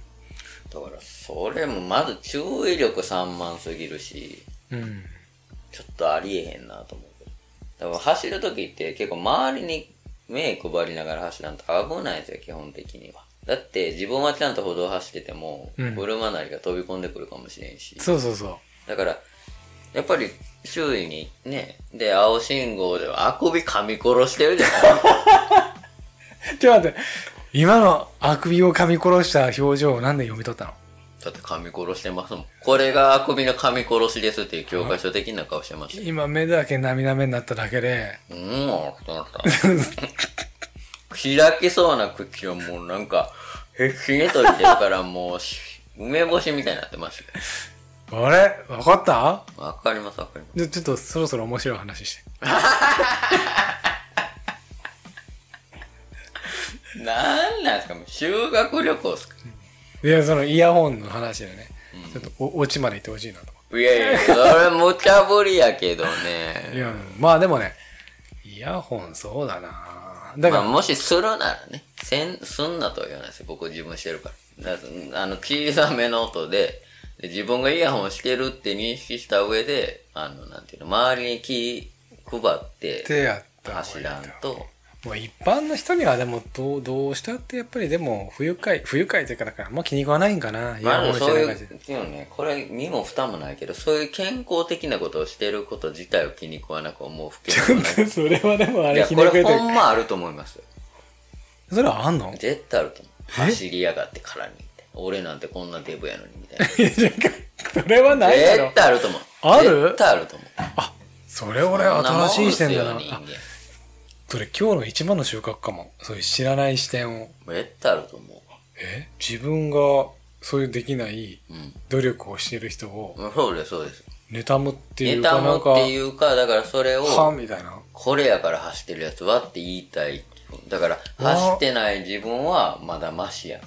[0.74, 5.04] だから、それもまず注意力散漫すぎるし、うん
[5.70, 7.80] ちょっとありえへんなと思う。
[7.80, 9.90] だから走るときって結構周りに
[10.28, 13.24] 目配りながら走らんと危ないんですよ、基本的には。
[13.44, 17.96] だって自分はちゃんと歩道走ってても、うん車なりが飛び込んでくるかもしれんし。
[17.98, 18.56] そうそうそう
[18.88, 19.18] だから、
[19.92, 20.30] やっぱり
[20.64, 24.82] 周囲にね、で、青信号であくび噛み殺してるじゃない
[26.58, 26.98] ちょっと待って
[27.56, 30.72] 今のあくびを噛み殺した表情をなんで読み取ったの？
[31.24, 32.46] だって噛み殺してますもん。
[32.62, 35.96] これがあくびの噛み殺しですっていう教科書的な顔してます。
[36.02, 39.38] 今目だけ涙目になっただけでうん、そうなった。
[41.12, 43.30] 開きそうな口をもうなんか、
[43.76, 45.60] 必死に閉じてるからもうし、
[45.96, 47.26] 梅干しみたいになってますよ。
[48.26, 48.58] あれ？
[48.68, 49.44] わかった？
[49.56, 50.58] わかりますわかります。
[50.58, 52.22] じゃちょっとそろそろ面白い話して
[57.02, 57.43] なん
[57.76, 57.94] なんですか？
[57.94, 59.34] もう修学旅行ですか？
[60.02, 61.68] いやそのイヤホンの話でね、
[62.12, 63.46] ちょっとおオチまで行ってほしいなと。
[63.70, 66.10] 思いやいや、それ無茶ぶりやけどうい
[66.74, 66.78] ね。
[66.78, 67.72] やまあでもね
[68.44, 70.34] イヤホンそうだな。
[70.36, 73.46] だから、まあ、もしするならね、せん、すんなとは言わないですよ。
[73.48, 74.72] 僕自分してるから。
[74.72, 76.82] だからあの、小さめの音で
[77.18, 81.92] で、自分がイヤホンしてるって認識した上で、あの、なんていうの、周りに気
[82.26, 84.66] 配って手やった方がいい走らんと、
[85.04, 100.64] もう一般の人にはでもどうどうしたってやっぱりでも不愉快不愉快というかだからあんま気に食わないんかなまあそういう、感じでもね、これ身も蓋もないけど、そういう健康的なことをしてること自体を気に食わなく思う不健康なそれはでもあいれや、これひねくれてるほんまあると思いますよ。
[101.70, 102.32] それはあんの？
[102.38, 103.12] 絶対あると思う。
[103.28, 103.50] え？
[103.50, 104.84] 走りやがってからにって。
[104.94, 106.66] 俺なんてこんなデブやのにみたいな。
[107.82, 109.20] それはないだろ絶対あると思う。
[109.42, 109.82] ある？
[109.82, 110.48] 絶対あると思う。
[111.28, 113.00] それ俺新しい視点だな
[114.28, 115.92] それ今日の一番の収穫かも。
[116.02, 117.28] そういう知らない視点を。
[117.42, 118.42] 人間絶対あると思
[118.80, 119.08] え？
[119.20, 119.76] 自分が
[120.40, 121.72] そういうできないうん。
[121.88, 123.32] 努力をしてる人をう。
[123.34, 124.04] そうです、そうです。
[124.30, 127.78] 妬むっていうかなんかていうか、だからそれを、はみたいな。
[127.92, 130.24] これやから走ってるやつはって言いたい。
[130.68, 133.60] だから、走ってない自分はまだマシやん。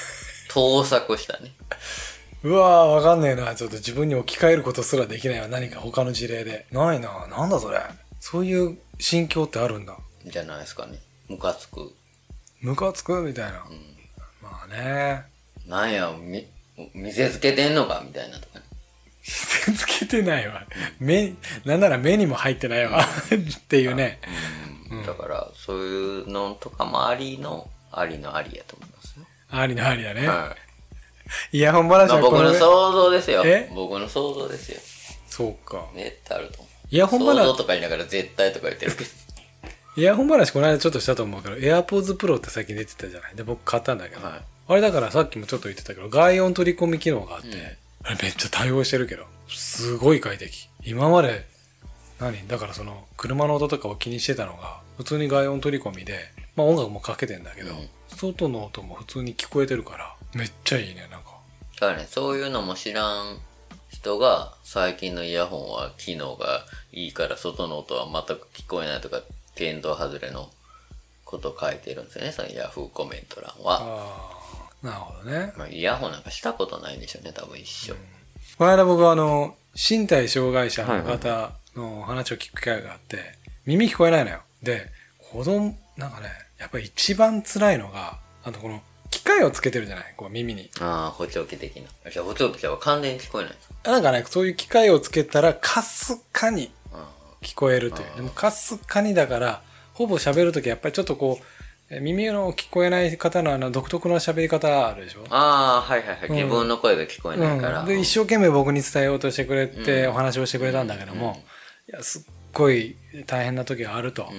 [0.48, 1.52] 盗作したね。
[2.42, 3.54] うわーわかんねえな。
[3.54, 5.48] ちょっと自分に置き換えることすらできないわ。
[5.48, 6.66] 何か他の事例で。
[6.70, 7.26] ないな。
[7.28, 7.80] なんだそれ。
[8.20, 10.98] そういう心境ってあるんだじゃないですかね。
[11.28, 11.92] ムカつく。
[12.60, 13.96] ムカつくみたいな、うん。
[14.42, 15.24] まあね
[15.66, 16.46] なんや、み、
[16.94, 18.02] 見せつけてんのか？
[18.06, 18.64] みたいなとかね。
[19.22, 20.62] つけてないわ
[20.98, 21.34] 目
[21.64, 24.20] なんなら目にも入ってないわっていうね
[24.90, 25.06] うん。
[25.06, 29.26] だから、そういうのとかもありの、ありのありやと思いますよ。
[29.50, 30.54] ありのありだね、は
[31.52, 31.56] い。
[31.56, 33.70] イヤホン話はこのの想像ですよえ？
[33.74, 34.78] 僕の想像ですよ。
[35.26, 36.73] そうか絶対あると思う。
[36.90, 39.10] イヤホン話とか言いながら絶対とか言ってるけど。
[39.96, 43.36] イヤホン話この間ちょっとしたと思うけど AirPods Pro って最近出てたじゃない？
[43.36, 44.40] で僕買ったんだけど、はい。
[44.68, 47.54] あれだからさっきもちょっと言ってたけど外音取り込み機能があって、うん。
[48.04, 50.68] あれめっちゃ対応してるけどすごい快適。
[50.84, 51.46] 今まで
[52.20, 52.46] 何？
[52.48, 56.18] だからその車の音とかを気にしてたのが普通に外音取り込みで
[56.56, 57.88] まあ音楽もかけてんだけど、うん。
[58.08, 61.34] 外の音も普通に聞こえてるからめっちゃいいねなんか。
[61.80, 63.38] だからね、そういうのも知らん
[64.04, 69.22] 人が、最近のイヤホンは機能がいいから外の音は全く聞こえないとか、
[69.56, 70.50] 見当外れの
[71.24, 74.44] ことを書いてるんですよね、そのヤフーコメント欄は。
[74.82, 77.94] なるほどねまあ、イヤホンなんかしたことないんでしょうね、多分一緒。
[78.58, 83.18] この間僕はあの身体障害者の方の話を聞く機会があって、
[83.64, 84.90] 耳聞こえないのよで
[85.32, 86.28] 子供なんかね
[86.58, 92.10] やっぱり一番辛いのがあとこの機械をつけてるじゃないこう耳にああ、補聴器的な。
[92.10, 97.08] じゃあ補聴器は完全に聞こえないんですかなんかねそういう機械をつけたらかすかにあ
[97.42, 98.16] 聞こえるという。
[98.16, 99.62] でもかすかにだから
[99.92, 101.44] ほぼ喋る時やっぱりちょっとこう
[101.90, 105.24] え耳の聞こえない方のあの独特な喋り方あるでしょ？
[105.28, 106.28] あー、はいはいはい。
[106.28, 106.34] うん。
[106.34, 107.80] 自分の声が聞こえないから。
[107.80, 110.10] うん、で一生懸命僕に伝えようとしてくれてうん。
[110.10, 111.42] お話をしてくれたんだけども、
[111.88, 111.94] うん。
[111.94, 112.22] いやすっ
[112.54, 114.34] ごい大変な時があると、う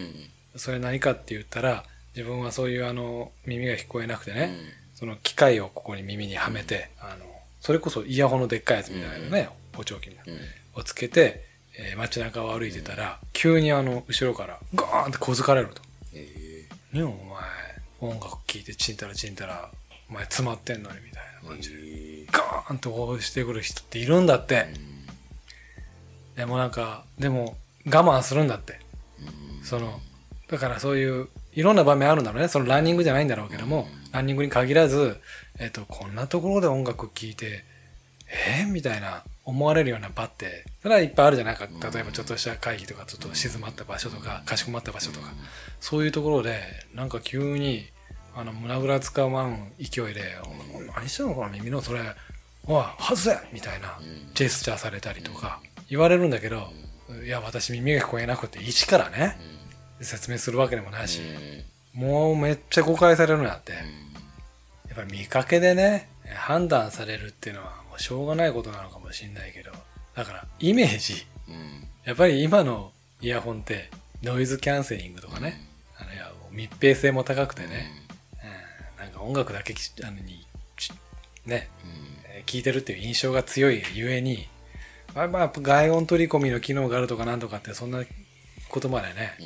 [0.58, 0.60] ん。
[0.60, 1.84] それ何かって言ったら
[2.16, 4.96] 自分はそういうあの耳が聞こえなくてね、うん。
[4.96, 7.26] その機械をここに耳にはめて、あの
[7.66, 10.36] それこそイヤホンのでっかいやつみたいなね、補聴器みたいなう
[10.78, 10.82] ん。
[10.82, 11.44] をつけて、
[11.80, 15.82] えー街中を歩いてたら、急にあの後ろからガーンって小づかれると
[16.14, 17.18] え「ねお前
[18.02, 19.72] 音楽聴いてちんたらちんたら
[20.12, 21.76] お前詰まってんのに」みたいな感じで。
[21.78, 24.68] ーガーンと押してくる人っているんだって。
[26.36, 27.58] でもなんか、でも
[27.88, 28.80] 我慢するんだって。
[29.64, 30.00] その、
[30.50, 32.48] だからそういう、いろんな場面あるんだろうね。
[32.48, 35.18] そのランニングじゃないんだろうけども、ランニングに限らず、
[35.58, 37.64] えっ、と、こんなところで音楽聴いて、
[38.60, 38.72] えー？
[38.72, 41.66] みたいな思われるような場って、それはいっぱいあるじゃないか。
[41.66, 45.34] 例えばちょっとした会議とか、ちょっと静まった場所とか、かしこまった場所とか、
[45.80, 46.62] そういうところで、
[46.94, 47.86] なんか急に、
[48.36, 50.36] あの、胸ぐらつかまん勢いで、
[50.76, 52.02] お何してんのこの耳のそれ、
[52.68, 54.00] おい、外せみたいな、
[54.34, 56.68] ジェスチャーされたりとか、言われるんだけど、
[57.24, 59.38] いや、私耳が聞こえなくて、一からね、
[60.02, 61.22] 説明するわけでもないし、
[61.94, 63.74] もうめっちゃ誤解されるなって。
[63.74, 63.80] や
[65.02, 69.72] っぱり見かけでね、判断されるっていうのはもうしょうがないことなのかもしれないけど、
[70.16, 71.26] だからイメージ、
[72.06, 72.92] やっぱり今の
[73.22, 73.90] イヤホンって
[74.24, 75.68] ノイズキャンセリングとかね、
[76.00, 77.92] あのいや密閉性も高くてね、
[78.98, 79.04] うん。
[79.04, 80.92] なんか音楽だけきあのにち
[81.46, 81.70] ね、
[82.30, 84.48] えー聞いてるっていう印象が強いゆえに、
[85.16, 88.04] まあ、まあ外音取り込みの機能があるとかなんとかってそんな
[88.70, 89.38] ことまでね、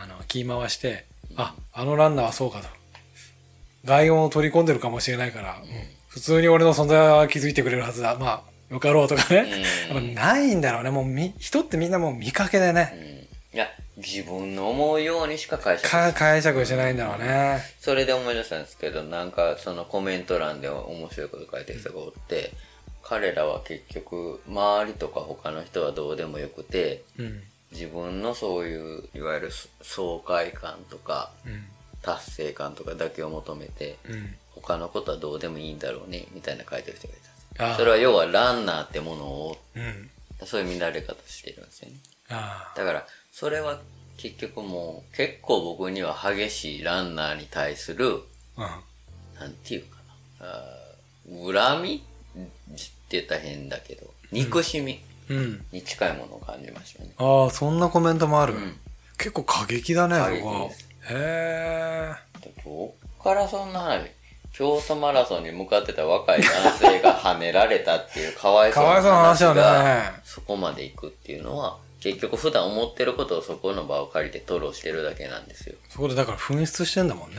[0.00, 2.68] あの気回して、ああのランナーはそうかと。
[3.84, 5.60] 外音を取り込んでるかもしれないから、
[6.08, 8.16] 普通に俺の存在は気づいてくれるはずだ。
[8.18, 10.14] まあよかろうとかね、うん。
[10.14, 10.90] ないんだろうね。
[10.90, 13.68] もうみ人ってみんなもう見かけでね、いや、
[13.98, 22.52] 自分の思うようにしか解釈か解釈してないんだろうね、それで思い出したんですけど、なんかそのコメント欄で面白いこと書いてる人がおって、
[23.02, 27.42] 彼らは結局、周りとか他の人はどうでもよくて、うん
[27.72, 29.50] 自分のそういう、いわゆる
[29.82, 31.64] 爽快感とか、うん
[32.02, 37.16] 達成感とかだけを求めて、うん他のことはどうでもいいんだろうね、みたいな書いてる人がい
[37.56, 37.76] た。
[37.76, 40.10] それは要はランナーってものを、うん
[40.44, 41.96] そういう乱れ方してるんですよね。
[42.28, 43.80] だから、それは
[44.16, 48.22] 結局もう、結構僕には激しいランナーに対する、うん。
[49.38, 49.96] なんていうか
[50.40, 51.52] な。
[51.52, 52.42] 恨みっ
[53.08, 55.00] て言ったら変だけど、憎しみうん。
[55.72, 57.10] に近いものを感じましたね。
[57.18, 58.54] ああ、そんなコメントもある。
[58.54, 58.76] うん
[59.18, 60.42] 結構過激だね、過激。
[61.10, 62.12] へ
[62.64, 64.10] どっからそんな話
[64.52, 68.72] 京都マラソンに向かってた若い男性が跳ねられたっていうかわいえ。
[68.72, 69.54] そうな話が
[69.84, 70.20] ね。
[70.24, 77.36] そこまで行くっていうのは結局普段思ってることをそこの場を借りて吐露してるだけなんですよそこでだから紛失してんだもんね。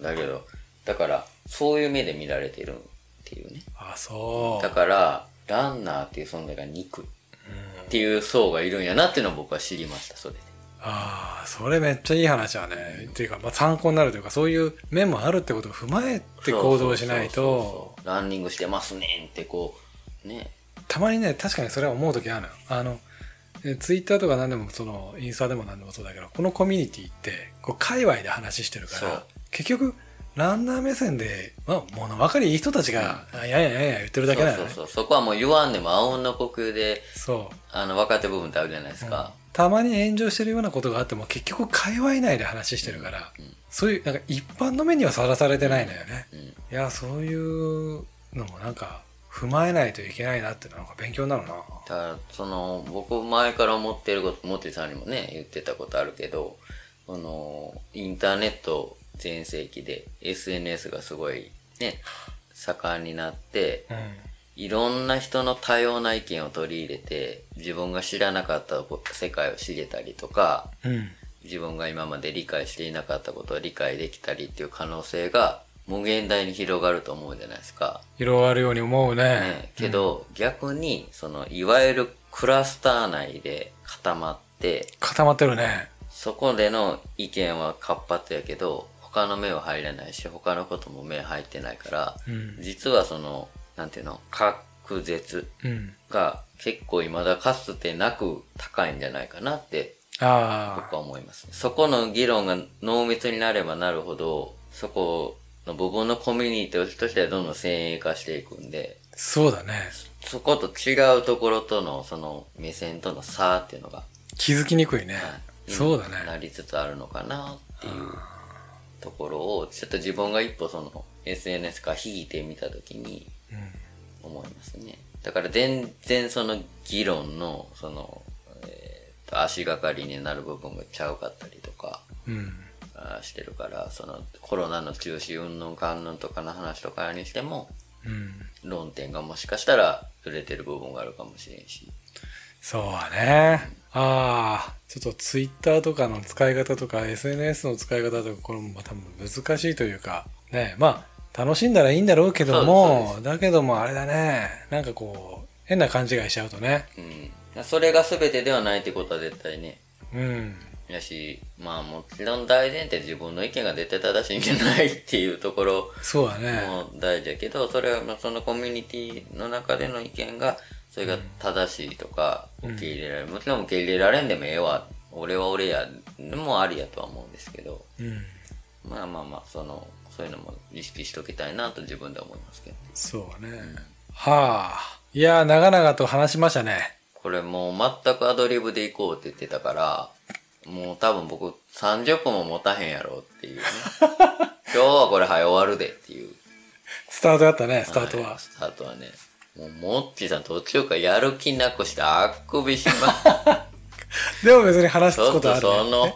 [0.00, 0.42] だけど
[0.86, 2.78] だからそういう目で見られてるっ
[3.24, 4.62] ていうねあ、そう。
[4.62, 7.04] だからランナーっていう存在が憎い
[7.86, 10.40] っていう層がいるんやなっていうのを僕は知りましたそれで。
[10.80, 13.08] ああ、それめっちゃいい話だね。
[13.10, 19.76] っていうか、まあ、参考になるというか、そういう面もあるってことを踏まえて行動しないと、ランニングしてますねんってこ
[20.24, 20.52] うね。
[20.86, 22.54] たまにね、確かにそれは思う時あるのよ。
[22.68, 23.00] あの、
[23.64, 29.94] えツイッターとか何でも、その、インスタでも何でもそうだけど、このコミュニティって、こう、界隈で話してるから、結局、
[30.36, 34.64] ランナー目線で、まあ、物分かりいい人たちが、あやややや言ってるだけだよね。
[34.64, 35.04] そうそうそう。
[35.04, 37.56] そこはもう言わんでもあうんの呼吸でそう。
[37.72, 43.32] あの分かってる部分ってあるじゃないですか、たまに炎上してるようなことがあっても結局界隈内で話してるから、
[43.70, 46.38] そういうなんか一般の目にはさらされてないのよね、うん。
[46.40, 51.48] いやそういうのもなんか踏まえないといけないなってなんか勉強になるな。
[51.48, 56.56] だからその僕前から思ってることモテさんにもね言ってたことあるけど
[57.06, 61.50] このインターネット全盛期で SNS がすごい
[61.80, 62.00] ね
[62.52, 63.96] 盛んになってうん。
[64.56, 71.10] いろんな人の多様な意見を取り入れて自分が知らなかった世界を知れたりとかうん。
[71.44, 78.00] 自分が今まで理解していなかったことを理解できたりっていう可能性が無限大に広がると思うじゃないですか。
[78.18, 79.22] 広がるように思うね。
[79.22, 85.88] ね、けど、逆にそのいわゆるクラスター内で固まって固まってるね。
[86.10, 92.58] そこでの意見は活発やけど他の目は入らないし他のことも目入ってないから、うん。
[92.60, 95.94] 実はそのなんていうの隔絶うん。
[96.10, 101.48] が結構未だかつてなく高いんじゃないかなってあ僕は思います。
[101.50, 109.74] そこの議論が濃密になればなるほど、そこの部分のコミュニティとしてはどんどん先鋭化していくんで、あそうだね。
[110.22, 114.04] そこと違うところとのその目線との差っていうのが、
[114.36, 115.22] 気づきにくいね、はい
[115.72, 116.24] そうだね。
[116.26, 117.92] なりつつあるのかなっていう
[119.06, 123.28] ところを、ちょっと自分が一歩その SNS から引いてみたときに
[124.24, 124.98] 思いますね。
[125.22, 128.22] だから全然その議論のその、
[128.66, 132.00] えーと足がかりになる部分がちゃうかったりとか、
[133.22, 137.68] してるから、そのコロナの中止云々かんぬんとかの話とかにしても、
[138.04, 138.32] うん
[138.68, 141.88] 論点がもしかしたらずれてる部分があるかもしれんし。
[142.60, 154.48] そうだねああちょっとツイッターとかの使い方とか SNS の使い方とかこれも多分難しいというかねまあ楽しんだらいいんだろうけどもだけどもあれだね。
[154.70, 156.86] なんかこう変な勘違いしちゃうとね。
[157.54, 157.64] うん。
[157.64, 159.78] それが全てではないってことは絶対ね。
[160.14, 160.54] うん。
[160.88, 166.62] やし、まあもちろん大前提自分の意見が絶対正しいんじゃないっていうところそうだね。
[166.66, 170.56] も大事だけど、それはまあそのコミュニティの中での意見が、
[170.96, 173.26] それが正しいとか、受け入れられる。
[173.26, 174.86] もちろん受け入れられんでもええわ。
[175.12, 175.86] 俺は俺や。
[176.18, 177.84] もありやとは思うんですけど。
[178.00, 178.24] うん
[178.82, 182.76] まあまあまあ、その、そういうのも意識しときたいなと自分では思いますけど。
[182.94, 183.58] そうだね
[184.14, 190.10] はあいや長々と話しましたねこれもう全くアドリブで行こうって言ってたから、
[190.64, 193.62] もう多分僕30分も持たへんやろっていうね。
[194.72, 196.34] 今日はこれ早終わるでっていう。
[197.10, 199.10] スタートだったねスタートは、いスタートはね。
[199.58, 204.44] もう、モッチーさん途中からやる気なくしてあくびします。
[204.46, 206.14] でも別に話すちょっことある、ね、とその、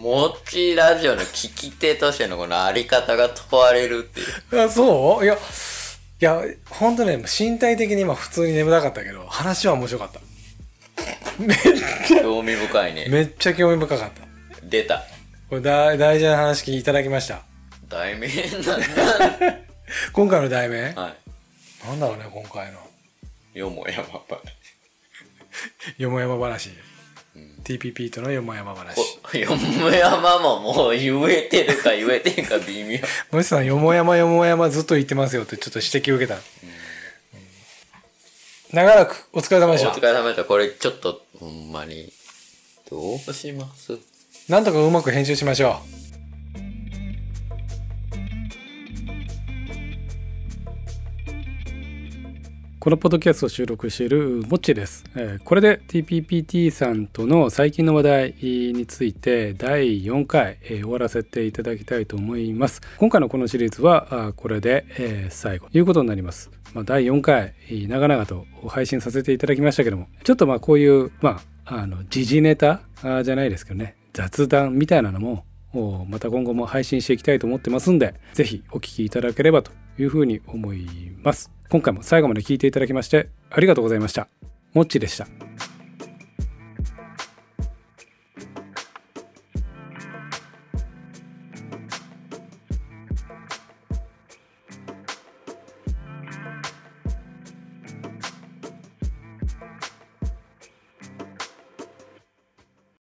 [0.00, 4.60] モッチーラジオの聞き手としてのこのあり方が問われるっていう。
[4.60, 5.24] あそう？
[5.24, 5.38] いやい
[6.24, 10.20] や本当ね身体的に今普通に眠たかったけど話は面白かった
[11.38, 11.58] めっ
[12.06, 13.06] ちゃ興味深いね。
[13.08, 14.22] めっちゃ興味深かった
[14.62, 15.02] 出た。
[15.50, 17.42] これ大大事な話聞いただきました
[17.88, 18.28] 題名？
[18.28, 18.62] なん？
[18.62, 18.78] だ。
[20.14, 20.94] 今回の題名？
[20.94, 21.14] はい。
[21.86, 22.78] なんだろうね今回の。
[23.54, 24.40] よもやまば。
[25.98, 26.70] よもやま話、
[27.64, 32.98] TPP とのよもやま話こ よもやまももう言えてるか言えてんか微妙。
[33.30, 36.42] もしさんよもやまよもやまずっと言ってますよってちょっと指摘を受けた、うん。
[38.72, 39.90] 長らくお疲れ様おでした。
[39.90, 40.44] 疲れ様でした。
[40.44, 42.10] これちょっと、ほんまに、
[42.90, 43.98] どうします？
[44.48, 46.01] なんとかうまく編集しましょう
[52.82, 55.04] このポッドキャストを収録しているモッチです、
[55.44, 62.80] これで TPPT さんとの最近の話題について第4回、終わらせていただきたいと思います。
[62.98, 66.50] 今回のこのシリーズはこれで、最後ということになります。
[66.74, 67.54] まあ、第4回
[67.86, 72.80] 長々と配信させていただきましたけどもちょっとまあこういうまああの時事ネタ
[73.22, 75.44] じゃないですけどね雑談みたいなのも
[76.08, 79.70] また今後も配信していきたいと思ってますんでぜひお聞きいただければと
[80.00, 80.88] いうふうに思い
[81.22, 81.52] ます。
[81.72, 84.28] 今回も最後まで聞いていただきましてありがとうございました。
[84.74, 85.26] もっちでした。